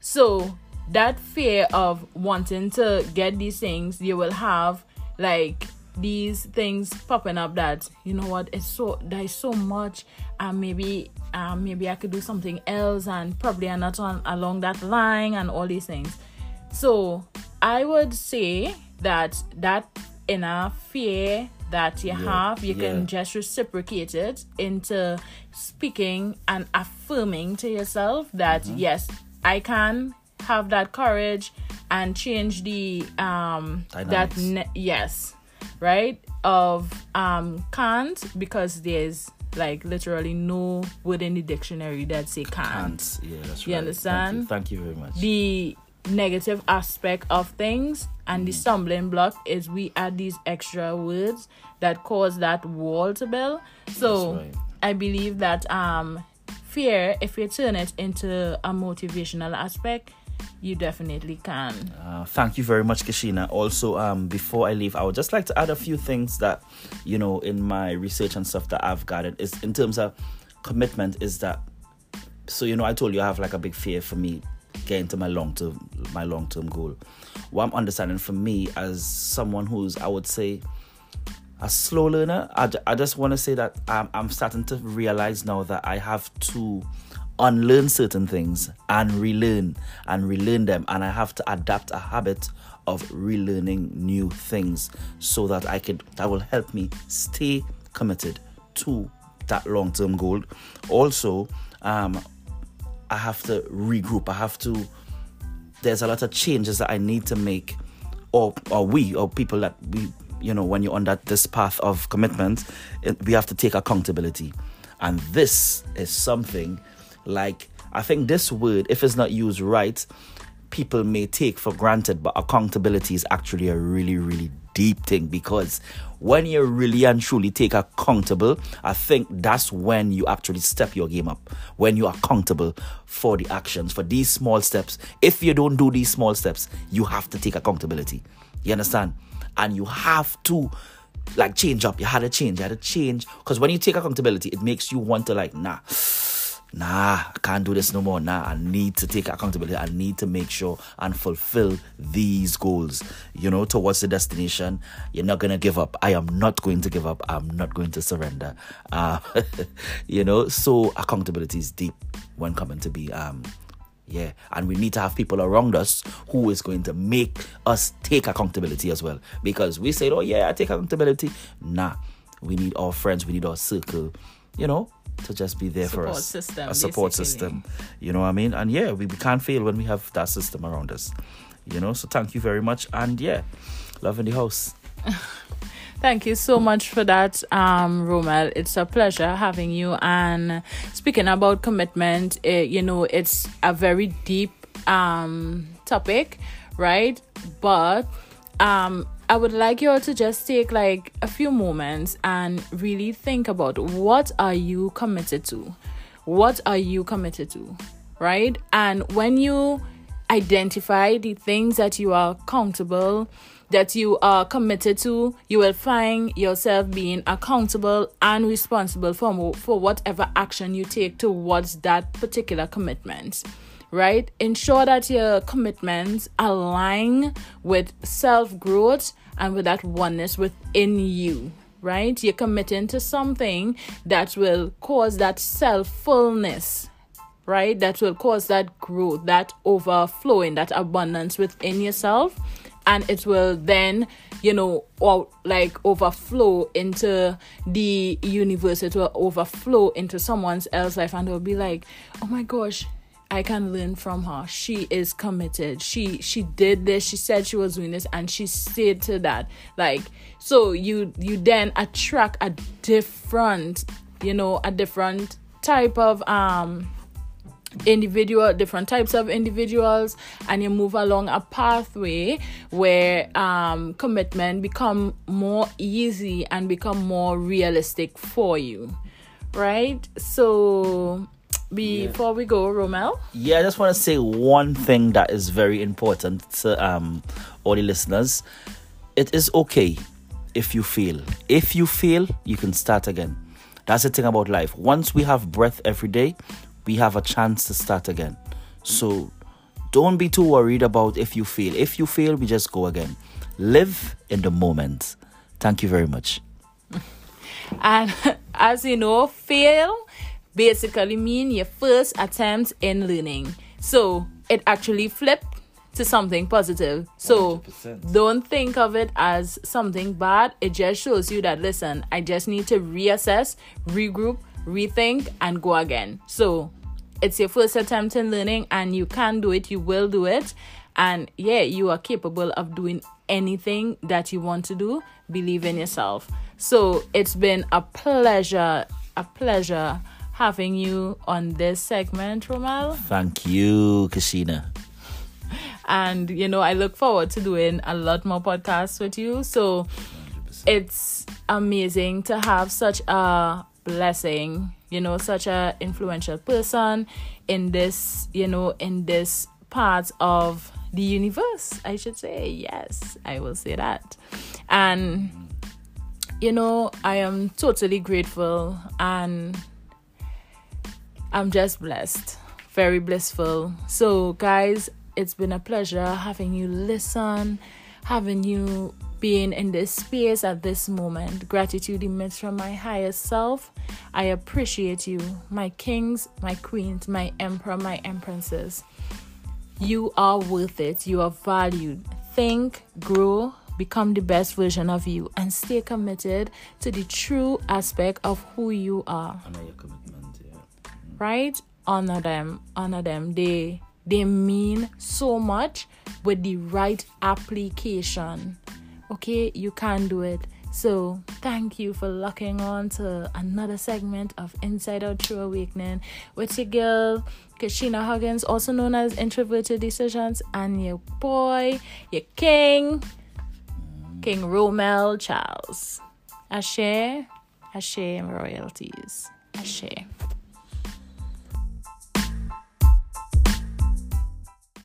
So 0.00 0.58
that 0.90 1.18
fear 1.20 1.66
of 1.72 2.06
wanting 2.14 2.70
to 2.72 3.06
get 3.14 3.38
these 3.38 3.58
things, 3.60 4.00
you 4.00 4.16
will 4.16 4.32
have 4.32 4.84
like 5.18 5.66
these 5.96 6.46
things 6.46 6.92
popping 7.04 7.38
up 7.38 7.54
that 7.54 7.88
you 8.04 8.14
know 8.14 8.26
what 8.26 8.48
it's 8.52 8.66
so 8.66 8.98
there's 9.04 9.32
so 9.32 9.52
much 9.52 10.04
and 10.40 10.60
maybe 10.60 11.10
um 11.34 11.62
maybe 11.64 11.88
I 11.88 11.94
could 11.94 12.10
do 12.10 12.20
something 12.20 12.60
else 12.66 13.06
and 13.06 13.38
probably 13.38 13.70
I'm 13.70 13.80
not 13.80 14.00
on 14.00 14.20
along 14.26 14.60
that 14.60 14.82
line 14.82 15.34
and 15.34 15.48
all 15.50 15.66
these 15.66 15.86
things. 15.86 16.16
So 16.72 17.24
I 17.62 17.84
would 17.84 18.12
say 18.12 18.74
that 19.02 19.36
that 19.56 19.86
inner 20.26 20.72
fear 20.90 21.48
that 21.70 22.02
you 22.04 22.12
have, 22.12 22.64
you 22.64 22.74
yeah. 22.74 22.88
can 22.90 23.06
just 23.06 23.34
reciprocate 23.34 24.14
it 24.14 24.44
into 24.58 25.18
speaking 25.52 26.36
and 26.48 26.66
affirming 26.74 27.56
to 27.56 27.68
yourself 27.68 28.28
that 28.34 28.62
Mm-hmm. 28.64 28.78
yes, 28.78 29.08
I 29.44 29.60
can 29.60 30.14
have 30.40 30.70
that 30.70 30.92
courage 30.92 31.52
and 31.90 32.16
change 32.16 32.64
the 32.64 33.04
um 33.18 33.86
that 33.92 34.36
ne- 34.36 34.68
yes, 34.74 35.33
right 35.84 36.18
of 36.44 36.80
um 37.14 37.64
can't 37.72 38.18
because 38.38 38.80
there's 38.82 39.30
like 39.56 39.84
literally 39.84 40.34
no 40.34 40.82
word 41.04 41.22
in 41.22 41.34
the 41.34 41.42
dictionary 41.42 42.04
that 42.06 42.28
say 42.28 42.44
can't 42.44 43.02
And 43.22 43.30
yeah, 43.30 43.38
that's 43.46 43.66
You 43.66 43.74
right. 43.74 43.78
understand? 43.78 44.48
Thank 44.48 44.70
you, 44.72 44.78
Thank 44.78 44.88
you 44.88 44.94
very 44.94 44.96
much. 45.06 45.20
the 45.20 45.76
negative 46.10 46.60
aspect 46.68 47.24
of 47.30 47.48
things 47.50 48.08
and 48.26 48.46
the 48.48 48.52
stumbling 48.52 49.08
block 49.10 49.34
is 49.46 49.68
we 49.70 49.92
add 49.96 50.18
these 50.18 50.36
extra 50.46 50.94
words 50.96 51.48
that 51.80 52.02
cause 52.04 52.38
that 52.38 52.64
wall 52.66 53.14
to 53.14 53.26
build 53.26 53.60
so 53.88 54.34
right. 54.34 54.54
i 54.82 54.92
believe 54.92 55.38
that 55.38 55.64
um 55.70 56.22
fear 56.74 57.14
if 57.22 57.38
you 57.38 57.48
turn 57.48 57.74
it 57.76 57.92
into 57.96 58.58
a 58.64 58.72
motivational 58.72 59.52
aspect 59.66 60.10
you 60.60 60.74
definitely 60.74 61.38
can 61.42 61.74
Uh, 62.00 62.24
thank 62.24 62.56
you 62.56 62.64
very 62.64 62.84
much, 62.84 63.04
Kashina. 63.04 63.50
Also, 63.50 63.98
um, 63.98 64.28
before 64.28 64.68
I 64.68 64.72
leave, 64.72 64.96
I 64.96 65.02
would 65.02 65.14
just 65.14 65.32
like 65.32 65.44
to 65.46 65.58
add 65.58 65.70
a 65.70 65.76
few 65.76 65.96
things 65.96 66.38
that, 66.38 66.62
you 67.04 67.18
know, 67.18 67.40
in 67.40 67.60
my 67.60 67.92
research 67.92 68.36
and 68.36 68.46
stuff 68.46 68.68
that 68.68 68.84
I've 68.84 69.04
gathered 69.06 69.40
is 69.40 69.62
in 69.62 69.72
terms 69.72 69.98
of 69.98 70.14
commitment. 70.62 71.22
Is 71.22 71.38
that 71.38 71.60
so? 72.46 72.64
You 72.64 72.76
know, 72.76 72.84
I 72.84 72.94
told 72.94 73.14
you 73.14 73.20
I 73.20 73.26
have 73.26 73.38
like 73.38 73.52
a 73.52 73.58
big 73.58 73.74
fear 73.74 74.00
for 74.00 74.16
me 74.16 74.42
getting 74.86 75.08
to 75.08 75.16
my 75.16 75.28
long 75.28 75.54
term 75.54 75.88
my 76.12 76.24
long 76.24 76.46
term 76.48 76.66
goal. 76.66 76.96
What 77.50 77.64
I'm 77.64 77.74
understanding 77.74 78.18
for 78.18 78.32
me 78.32 78.68
as 78.76 79.04
someone 79.04 79.66
who's 79.66 79.96
I 79.96 80.06
would 80.08 80.26
say 80.26 80.60
a 81.60 81.68
slow 81.68 82.06
learner, 82.06 82.48
I, 82.56 82.70
I 82.86 82.94
just 82.94 83.16
want 83.16 83.30
to 83.30 83.38
say 83.38 83.54
that 83.54 83.76
I'm, 83.88 84.08
I'm 84.12 84.28
starting 84.28 84.64
to 84.64 84.76
realize 84.76 85.44
now 85.44 85.62
that 85.62 85.86
I 85.86 85.98
have 85.98 86.32
to 86.40 86.82
unlearn 87.38 87.88
certain 87.88 88.26
things 88.26 88.70
and 88.88 89.10
relearn 89.12 89.76
and 90.06 90.28
relearn 90.28 90.64
them. 90.64 90.84
And 90.88 91.04
I 91.04 91.10
have 91.10 91.34
to 91.36 91.52
adapt 91.52 91.90
a 91.90 91.98
habit 91.98 92.48
of 92.86 93.02
relearning 93.04 93.94
new 93.94 94.30
things 94.30 94.90
so 95.18 95.46
that 95.48 95.68
I 95.68 95.78
could, 95.78 96.02
that 96.16 96.28
will 96.28 96.40
help 96.40 96.74
me 96.74 96.90
stay 97.08 97.64
committed 97.92 98.40
to 98.74 99.10
that 99.46 99.66
long 99.66 99.92
term 99.92 100.16
goal. 100.16 100.42
Also, 100.88 101.48
um, 101.82 102.22
I 103.10 103.16
have 103.16 103.42
to 103.44 103.60
regroup. 103.70 104.28
I 104.28 104.34
have 104.34 104.58
to 104.60 104.86
there's 105.84 106.02
a 106.02 106.06
lot 106.06 106.22
of 106.22 106.30
changes 106.30 106.78
that 106.78 106.90
I 106.90 106.98
need 106.98 107.26
to 107.26 107.36
make, 107.36 107.76
or 108.32 108.52
or 108.70 108.86
we 108.86 109.14
or 109.14 109.28
people 109.28 109.60
that 109.60 109.76
we 109.90 110.12
you 110.40 110.52
know 110.52 110.64
when 110.64 110.82
you're 110.82 110.94
on 110.94 111.04
that 111.04 111.26
this 111.26 111.46
path 111.46 111.78
of 111.80 112.08
commitment, 112.08 112.64
it, 113.02 113.22
we 113.24 113.32
have 113.34 113.46
to 113.46 113.54
take 113.54 113.74
accountability, 113.74 114.52
and 115.00 115.20
this 115.32 115.84
is 115.94 116.10
something 116.10 116.80
like 117.26 117.68
I 117.92 118.02
think 118.02 118.28
this 118.28 118.50
word, 118.50 118.86
if 118.90 119.04
it's 119.04 119.16
not 119.16 119.30
used 119.30 119.60
right, 119.60 120.04
people 120.70 121.04
may 121.04 121.26
take 121.26 121.58
for 121.58 121.72
granted, 121.72 122.22
but 122.22 122.32
accountability 122.36 123.14
is 123.14 123.26
actually 123.30 123.68
a 123.68 123.76
really 123.76 124.16
really 124.16 124.50
deep 124.74 125.06
thing 125.06 125.26
because 125.26 125.80
when 126.18 126.46
you 126.46 126.62
really 126.64 127.04
and 127.04 127.20
truly 127.20 127.50
take 127.50 127.74
accountable, 127.74 128.58
I 128.82 128.92
think 128.92 129.28
that's 129.30 129.70
when 129.70 130.10
you 130.10 130.26
actually 130.26 130.60
step 130.60 130.96
your 130.96 131.06
game 131.06 131.28
up. 131.28 131.50
When 131.76 131.96
you 131.96 132.06
are 132.06 132.14
accountable 132.14 132.74
for 133.06 133.36
the 133.36 133.46
actions, 133.50 133.92
for 133.92 134.02
these 134.02 134.30
small 134.30 134.60
steps. 134.60 134.98
If 135.22 135.42
you 135.42 135.54
don't 135.54 135.76
do 135.76 135.90
these 135.90 136.10
small 136.10 136.34
steps, 136.34 136.68
you 136.90 137.04
have 137.04 137.28
to 137.30 137.38
take 137.38 137.56
accountability. 137.56 138.22
You 138.62 138.72
understand? 138.72 139.14
And 139.56 139.76
you 139.76 139.84
have 139.84 140.42
to 140.44 140.70
like 141.36 141.54
change 141.54 141.84
up. 141.84 142.00
You 142.00 142.06
had 142.06 142.20
to 142.20 142.30
change. 142.30 142.58
You 142.58 142.62
had 142.64 142.70
to 142.70 142.76
change. 142.76 143.26
Because 143.38 143.60
when 143.60 143.70
you 143.70 143.78
take 143.78 143.96
accountability, 143.96 144.48
it 144.48 144.62
makes 144.62 144.90
you 144.90 144.98
want 144.98 145.26
to 145.26 145.34
like, 145.34 145.54
nah, 145.54 145.78
nah, 146.76 147.22
I 147.34 147.38
can't 147.42 147.64
do 147.64 147.72
this 147.72 147.92
no 147.92 148.02
more. 148.02 148.20
Nah, 148.20 148.44
I 148.44 148.56
need 148.56 148.96
to 148.96 149.06
take 149.06 149.28
accountability. 149.28 149.76
I 149.76 149.86
need 149.86 150.18
to 150.18 150.26
make 150.26 150.50
sure 150.50 150.78
and 150.98 151.18
fulfill 151.18 151.78
these 151.98 152.56
goals, 152.56 153.02
you 153.34 153.50
know, 153.50 153.64
towards 153.64 154.00
the 154.00 154.08
destination. 154.08 154.80
You're 155.12 155.24
not 155.24 155.38
going 155.38 155.50
to 155.50 155.58
give 155.58 155.78
up. 155.78 155.96
I 156.02 156.10
am 156.10 156.26
not 156.26 156.60
going 156.62 156.80
to 156.82 156.90
give 156.90 157.06
up. 157.06 157.22
I'm 157.28 157.48
not 157.50 157.74
going 157.74 157.92
to 157.92 158.02
surrender. 158.02 158.54
Uh, 158.90 159.20
you 160.08 160.24
know, 160.24 160.48
so 160.48 160.92
accountability 160.96 161.58
is 161.58 161.70
deep 161.70 161.94
when 162.36 162.54
coming 162.54 162.80
to 162.80 162.90
be, 162.90 163.12
um, 163.12 163.42
yeah, 164.08 164.32
and 164.52 164.68
we 164.68 164.74
need 164.74 164.92
to 164.94 165.00
have 165.00 165.14
people 165.14 165.40
around 165.40 165.74
us 165.74 166.02
who 166.30 166.50
is 166.50 166.60
going 166.60 166.82
to 166.82 166.92
make 166.92 167.38
us 167.66 167.94
take 168.02 168.26
accountability 168.26 168.90
as 168.90 169.02
well. 169.02 169.20
Because 169.42 169.78
we 169.78 169.92
say, 169.92 170.10
oh, 170.10 170.20
yeah, 170.20 170.48
I 170.48 170.52
take 170.52 170.70
accountability. 170.70 171.30
Nah, 171.60 171.94
we 172.42 172.56
need 172.56 172.74
our 172.76 172.92
friends, 172.92 173.24
we 173.24 173.32
need 173.32 173.44
our 173.44 173.56
circle, 173.56 174.12
you 174.56 174.66
know, 174.66 174.88
to 175.24 175.34
just 175.34 175.58
be 175.58 175.68
there 175.68 175.88
for 175.88 176.02
Support 176.02 176.16
us. 176.16 176.24
system, 176.26 176.68
a 176.68 176.74
support 176.74 177.12
basically. 177.12 177.24
system. 177.24 177.64
You 178.00 178.12
know 178.12 178.20
what 178.20 178.26
I 178.26 178.32
mean? 178.32 178.54
And 178.54 178.70
yeah, 178.70 178.92
we, 178.92 179.06
we 179.06 179.16
can't 179.16 179.42
fail 179.42 179.62
when 179.62 179.76
we 179.76 179.84
have 179.84 180.12
that 180.12 180.28
system 180.28 180.64
around 180.66 180.90
us. 180.92 181.10
You 181.72 181.80
know, 181.80 181.92
so 181.92 182.08
thank 182.08 182.34
you 182.34 182.40
very 182.40 182.60
much. 182.62 182.86
And 182.92 183.20
yeah, 183.20 183.42
love 184.02 184.18
in 184.18 184.26
the 184.26 184.32
house. 184.32 184.74
Thank 186.00 186.26
you 186.26 186.34
so 186.34 186.60
much 186.60 186.90
for 186.90 187.02
that, 187.04 187.42
um, 187.50 188.06
Romel. 188.06 188.52
It's 188.54 188.76
a 188.76 188.84
pleasure 188.84 189.34
having 189.36 189.70
you. 189.70 189.94
And 190.02 190.62
speaking 190.92 191.28
about 191.28 191.62
commitment, 191.62 192.38
eh, 192.44 192.60
you 192.60 192.82
know, 192.82 193.04
it's 193.04 193.48
a 193.62 193.72
very 193.72 194.08
deep 194.26 194.50
um, 194.86 195.66
topic, 195.86 196.38
right? 196.76 197.18
But 197.62 198.06
um, 198.60 199.06
I 199.34 199.36
would 199.36 199.52
like 199.52 199.82
you 199.82 199.90
all 199.90 199.98
to 199.98 200.14
just 200.14 200.46
take 200.46 200.70
like 200.70 201.12
a 201.20 201.26
few 201.26 201.50
moments 201.50 202.16
and 202.22 202.62
really 202.80 203.10
think 203.10 203.48
about 203.48 203.80
what 203.80 204.30
are 204.38 204.54
you 204.54 204.90
committed 204.90 205.42
to? 205.46 205.74
What 206.24 206.60
are 206.66 206.76
you 206.76 207.02
committed 207.02 207.50
to? 207.50 207.76
Right? 208.20 208.56
And 208.72 209.02
when 209.12 209.36
you 209.36 209.82
identify 210.30 211.18
the 211.18 211.34
things 211.34 211.78
that 211.78 211.98
you 211.98 212.12
are 212.12 212.36
comfortable 212.46 213.28
that 213.70 213.96
you 213.96 214.18
are 214.20 214.44
committed 214.44 214.98
to 214.98 215.34
you 215.48 215.58
will 215.58 215.72
find 215.72 216.32
yourself 216.36 216.88
being 216.92 217.22
accountable 217.26 218.12
and 218.22 218.46
responsible 218.46 219.12
for 219.12 219.52
for 219.54 219.80
whatever 219.80 220.30
action 220.36 220.74
you 220.74 220.84
take 220.84 221.18
towards 221.18 221.76
that 221.80 222.12
particular 222.12 222.66
commitment 222.66 223.42
right 223.94 224.30
ensure 224.40 224.84
that 224.84 225.08
your 225.08 225.40
commitments 225.42 226.28
align 226.38 227.32
with 227.62 227.92
self 228.02 228.58
growth 228.58 229.12
and 229.38 229.54
with 229.54 229.64
that 229.64 229.82
oneness 229.84 230.36
within 230.36 230.98
you 230.98 231.52
right 231.80 232.22
you're 232.22 232.32
committing 232.32 232.86
to 232.86 232.98
something 232.98 233.76
that 234.04 234.36
will 234.36 234.70
cause 234.80 235.18
that 235.18 235.38
self 235.38 235.88
fullness 235.88 236.88
right? 237.46 237.78
That 237.78 238.00
will 238.00 238.14
cause 238.14 238.46
that 238.46 238.78
growth, 238.78 239.26
that 239.26 239.52
overflowing, 239.64 240.54
that 240.54 240.72
abundance 240.74 241.38
within 241.38 241.80
yourself. 241.80 242.38
And 242.86 243.08
it 243.08 243.24
will 243.24 243.56
then, 243.56 244.06
you 244.42 244.52
know, 244.52 244.84
or 245.00 245.26
like 245.44 245.82
overflow 245.86 246.70
into 246.74 247.38
the 247.66 248.18
universe. 248.22 248.82
It 248.82 248.94
will 248.94 249.10
overflow 249.14 249.88
into 249.90 250.18
someone's 250.18 250.68
else 250.70 250.98
life, 250.98 251.14
and 251.14 251.26
they'll 251.26 251.40
be 251.40 251.56
like, 251.56 251.86
"Oh 252.20 252.26
my 252.26 252.42
gosh, 252.42 252.86
I 253.30 253.42
can 253.42 253.72
learn 253.72 253.94
from 253.94 254.24
her. 254.24 254.46
She 254.46 254.86
is 254.90 255.12
committed. 255.12 255.82
She 255.82 256.20
she 256.22 256.42
did 256.42 256.86
this. 256.86 257.04
She 257.04 257.16
said 257.16 257.46
she 257.46 257.56
was 257.56 257.76
doing 257.76 257.90
this, 257.90 258.06
and 258.12 258.30
she 258.30 258.46
stayed 258.46 259.02
to 259.02 259.18
that. 259.20 259.50
Like 259.76 260.02
so, 260.38 260.72
you 260.72 261.12
you 261.18 261.36
then 261.36 261.72
attract 261.76 262.36
a 262.40 262.50
different, 262.82 263.84
you 264.22 264.34
know, 264.34 264.60
a 264.62 264.70
different 264.70 265.38
type 265.62 265.98
of 265.98 266.22
um 266.28 266.90
individual 267.86 268.52
different 268.52 268.88
types 268.88 269.14
of 269.14 269.28
individuals 269.28 270.16
and 270.48 270.62
you 270.62 270.70
move 270.70 270.94
along 270.94 271.28
a 271.28 271.40
pathway 271.40 272.38
where 272.70 273.28
um 273.36 273.94
commitment 273.94 274.62
become 274.62 275.12
more 275.26 275.68
easy 275.76 276.46
and 276.52 276.68
become 276.68 277.04
more 277.04 277.36
realistic 277.38 278.16
for 278.16 278.56
you 278.56 278.96
right 279.54 280.08
so 280.16 281.26
before 281.74 282.32
we 282.32 282.44
go 282.44 282.66
romel 282.66 283.18
Yeah, 283.32 283.58
I 283.58 283.62
just 283.62 283.78
want 283.78 283.94
to 283.94 284.00
say 284.00 284.18
one 284.18 284.74
thing 284.74 285.12
that 285.12 285.30
is 285.30 285.48
very 285.48 285.82
important 285.82 286.48
to 286.62 286.82
um 286.84 287.22
all 287.64 287.74
the 287.74 287.82
listeners. 287.82 288.42
It 289.16 289.34
is 289.34 289.50
okay. 289.54 289.96
if 290.54 290.74
you 290.74 290.82
fail. 290.82 291.20
If 291.48 291.74
you 291.74 291.86
fail, 291.86 292.28
you 292.44 292.56
can 292.56 292.72
start 292.72 293.08
again. 293.08 293.36
That's 293.86 294.04
the 294.04 294.10
thing 294.10 294.24
about 294.24 294.48
life. 294.48 294.76
Once 294.76 295.14
we 295.14 295.22
have 295.24 295.50
breath 295.50 295.80
every 295.84 296.08
day, 296.08 296.36
we 296.86 296.96
have 296.96 297.16
a 297.16 297.20
chance 297.20 297.64
to 297.66 297.74
start 297.74 298.08
again. 298.08 298.36
So 298.82 299.30
don't 299.90 300.16
be 300.16 300.28
too 300.28 300.44
worried 300.44 300.82
about 300.82 301.18
if 301.18 301.36
you 301.36 301.44
fail. 301.44 301.74
If 301.74 301.98
you 301.98 302.06
fail, 302.06 302.36
we 302.36 302.46
just 302.46 302.72
go 302.72 302.86
again. 302.86 303.16
Live 303.58 304.16
in 304.30 304.42
the 304.42 304.50
moment. 304.50 305.16
Thank 305.60 305.82
you 305.82 305.88
very 305.88 306.06
much. 306.06 306.40
And 307.80 308.12
as 308.54 308.84
you 308.84 308.96
know, 308.96 309.26
fail 309.26 309.96
basically 310.54 311.16
mean 311.16 311.50
your 311.50 311.64
first 311.64 312.14
attempt 312.18 312.72
in 312.80 313.06
learning. 313.06 313.54
So 313.80 314.26
it 314.48 314.62
actually 314.66 315.08
flipped 315.08 315.46
to 315.94 316.04
something 316.04 316.46
positive. 316.46 317.06
So 317.16 317.58
100%. 317.58 318.12
don't 318.12 318.46
think 318.46 318.76
of 318.76 318.96
it 318.96 319.10
as 319.16 319.58
something 319.62 320.12
bad. 320.12 320.54
It 320.60 320.72
just 320.72 321.00
shows 321.00 321.30
you 321.30 321.40
that 321.42 321.60
listen, 321.60 322.04
I 322.10 322.20
just 322.20 322.48
need 322.48 322.66
to 322.68 322.80
reassess, 322.80 323.56
regroup, 323.88 324.38
rethink, 324.66 325.28
and 325.40 325.62
go 325.62 325.76
again. 325.76 326.20
So 326.26 326.72
it's 327.22 327.38
your 327.38 327.48
first 327.48 327.76
attempt 327.76 328.16
in 328.16 328.30
learning, 328.30 328.66
and 328.70 328.94
you 328.94 329.06
can 329.06 329.40
do 329.40 329.52
it, 329.52 329.70
you 329.70 329.80
will 329.80 330.08
do 330.08 330.26
it. 330.26 330.52
And 330.96 331.30
yeah, 331.36 331.62
you 331.62 331.90
are 331.90 331.98
capable 331.98 332.50
of 332.52 332.74
doing 332.74 333.02
anything 333.28 333.96
that 334.02 334.32
you 334.32 334.40
want 334.40 334.64
to 334.66 334.74
do. 334.74 335.02
Believe 335.30 335.64
in 335.64 335.76
yourself. 335.76 336.30
So 336.56 337.02
it's 337.14 337.34
been 337.34 337.64
a 337.72 337.82
pleasure, 337.82 338.84
a 339.16 339.24
pleasure 339.24 340.00
having 340.34 340.74
you 340.74 341.16
on 341.26 341.54
this 341.54 341.80
segment, 341.80 342.48
Romel. 342.48 342.96
Thank 342.96 343.46
you, 343.46 344.08
Kashina. 344.12 344.66
and 345.86 346.30
you 346.30 346.48
know 346.48 346.60
i 346.60 346.72
look 346.72 346.96
forward 346.96 347.30
to 347.30 347.40
doing 347.40 347.80
a 347.84 347.94
lot 347.94 348.24
more 348.24 348.40
podcasts 348.40 348.98
with 349.00 349.18
you 349.18 349.42
so 349.42 349.86
it's 350.66 351.26
amazing 351.48 352.22
to 352.22 352.40
have 352.40 352.72
such 352.72 353.02
a 353.06 353.64
blessing 353.84 354.72
you 354.90 355.00
know 355.00 355.18
such 355.18 355.46
a 355.46 355.76
influential 355.80 356.38
person 356.38 357.06
in 357.48 357.70
this 357.72 358.28
you 358.32 358.48
know 358.48 358.70
in 358.78 359.04
this 359.04 359.46
part 359.68 360.10
of 360.20 360.72
the 360.94 361.02
universe 361.02 361.78
i 361.84 361.96
should 361.96 362.16
say 362.16 362.48
yes 362.48 363.18
i 363.26 363.38
will 363.38 363.54
say 363.54 363.76
that 363.76 364.16
and 364.70 365.30
you 366.40 366.50
know 366.52 366.90
i 367.04 367.16
am 367.16 367.50
totally 367.50 367.98
grateful 367.98 368.78
and 368.98 369.56
i'm 371.34 371.50
just 371.50 371.80
blessed 371.80 372.38
very 372.70 372.98
blissful 372.98 373.72
so 373.86 374.32
guys 374.34 374.88
it's 375.16 375.34
been 375.34 375.52
a 375.52 375.58
pleasure 375.58 376.06
having 376.06 376.54
you 376.54 376.68
listen, 376.68 377.58
having 378.04 378.42
you 378.42 378.94
being 379.20 379.52
in 379.52 379.72
this 379.72 379.90
space 379.90 380.44
at 380.44 380.62
this 380.62 380.88
moment. 380.88 381.48
Gratitude 381.48 382.02
emits 382.02 382.38
from 382.38 382.56
my 382.56 382.72
higher 382.72 383.12
self. 383.12 383.70
I 384.12 384.24
appreciate 384.24 385.06
you, 385.06 385.20
my 385.50 385.70
kings, 385.70 386.28
my 386.42 386.56
queens, 386.56 387.08
my 387.08 387.32
emperor, 387.40 387.76
my 387.76 388.00
empresses. 388.04 388.82
You 389.80 390.12
are 390.16 390.38
worth 390.38 390.80
it. 390.80 391.06
You 391.06 391.20
are 391.22 391.30
valued. 391.30 392.04
Think, 392.34 392.82
grow, 393.00 393.54
become 393.78 394.14
the 394.14 394.20
best 394.20 394.54
version 394.54 394.90
of 394.90 395.06
you, 395.06 395.30
and 395.36 395.52
stay 395.52 395.80
committed 395.80 396.50
to 396.80 396.90
the 396.90 397.04
true 397.04 397.60
aspect 397.68 398.20
of 398.24 398.42
who 398.56 398.70
you 398.70 399.04
are. 399.06 399.40
Right? 401.18 401.60
Honor 401.86 402.20
them. 402.20 402.60
Honor 402.76 403.02
them. 403.02 403.34
They 403.34 403.80
they 404.06 404.24
mean 404.24 404.90
so 404.98 405.38
much 405.38 405.86
with 406.24 406.42
the 406.42 406.56
right 406.56 407.04
application. 407.22 408.58
Okay, 409.10 409.50
you 409.54 409.70
can 409.70 410.08
do 410.08 410.22
it. 410.22 410.40
So, 410.72 411.22
thank 411.40 411.78
you 411.78 411.94
for 411.94 412.08
locking 412.08 412.60
on 412.60 412.88
to 412.98 413.30
another 413.36 413.76
segment 413.76 414.34
of 414.36 414.56
Inside 414.60 415.04
Out 415.04 415.20
True 415.20 415.38
Awakening 415.38 416.00
with 416.34 416.58
your 416.58 416.66
girl, 416.66 417.26
Kashina 417.60 418.04
Huggins, 418.04 418.42
also 418.42 418.72
known 418.72 418.92
as 418.92 419.16
Introverted 419.16 419.80
Decisions, 419.80 420.42
and 420.52 420.84
your 420.84 420.98
boy, 421.20 421.78
your 422.10 422.22
king, 422.34 423.04
King 424.20 424.40
Romel 424.40 425.20
Charles. 425.20 426.00
Ashe, 426.50 427.24
Ashe 427.72 428.20
royalties. 428.20 429.30
Ashe. 429.54 429.84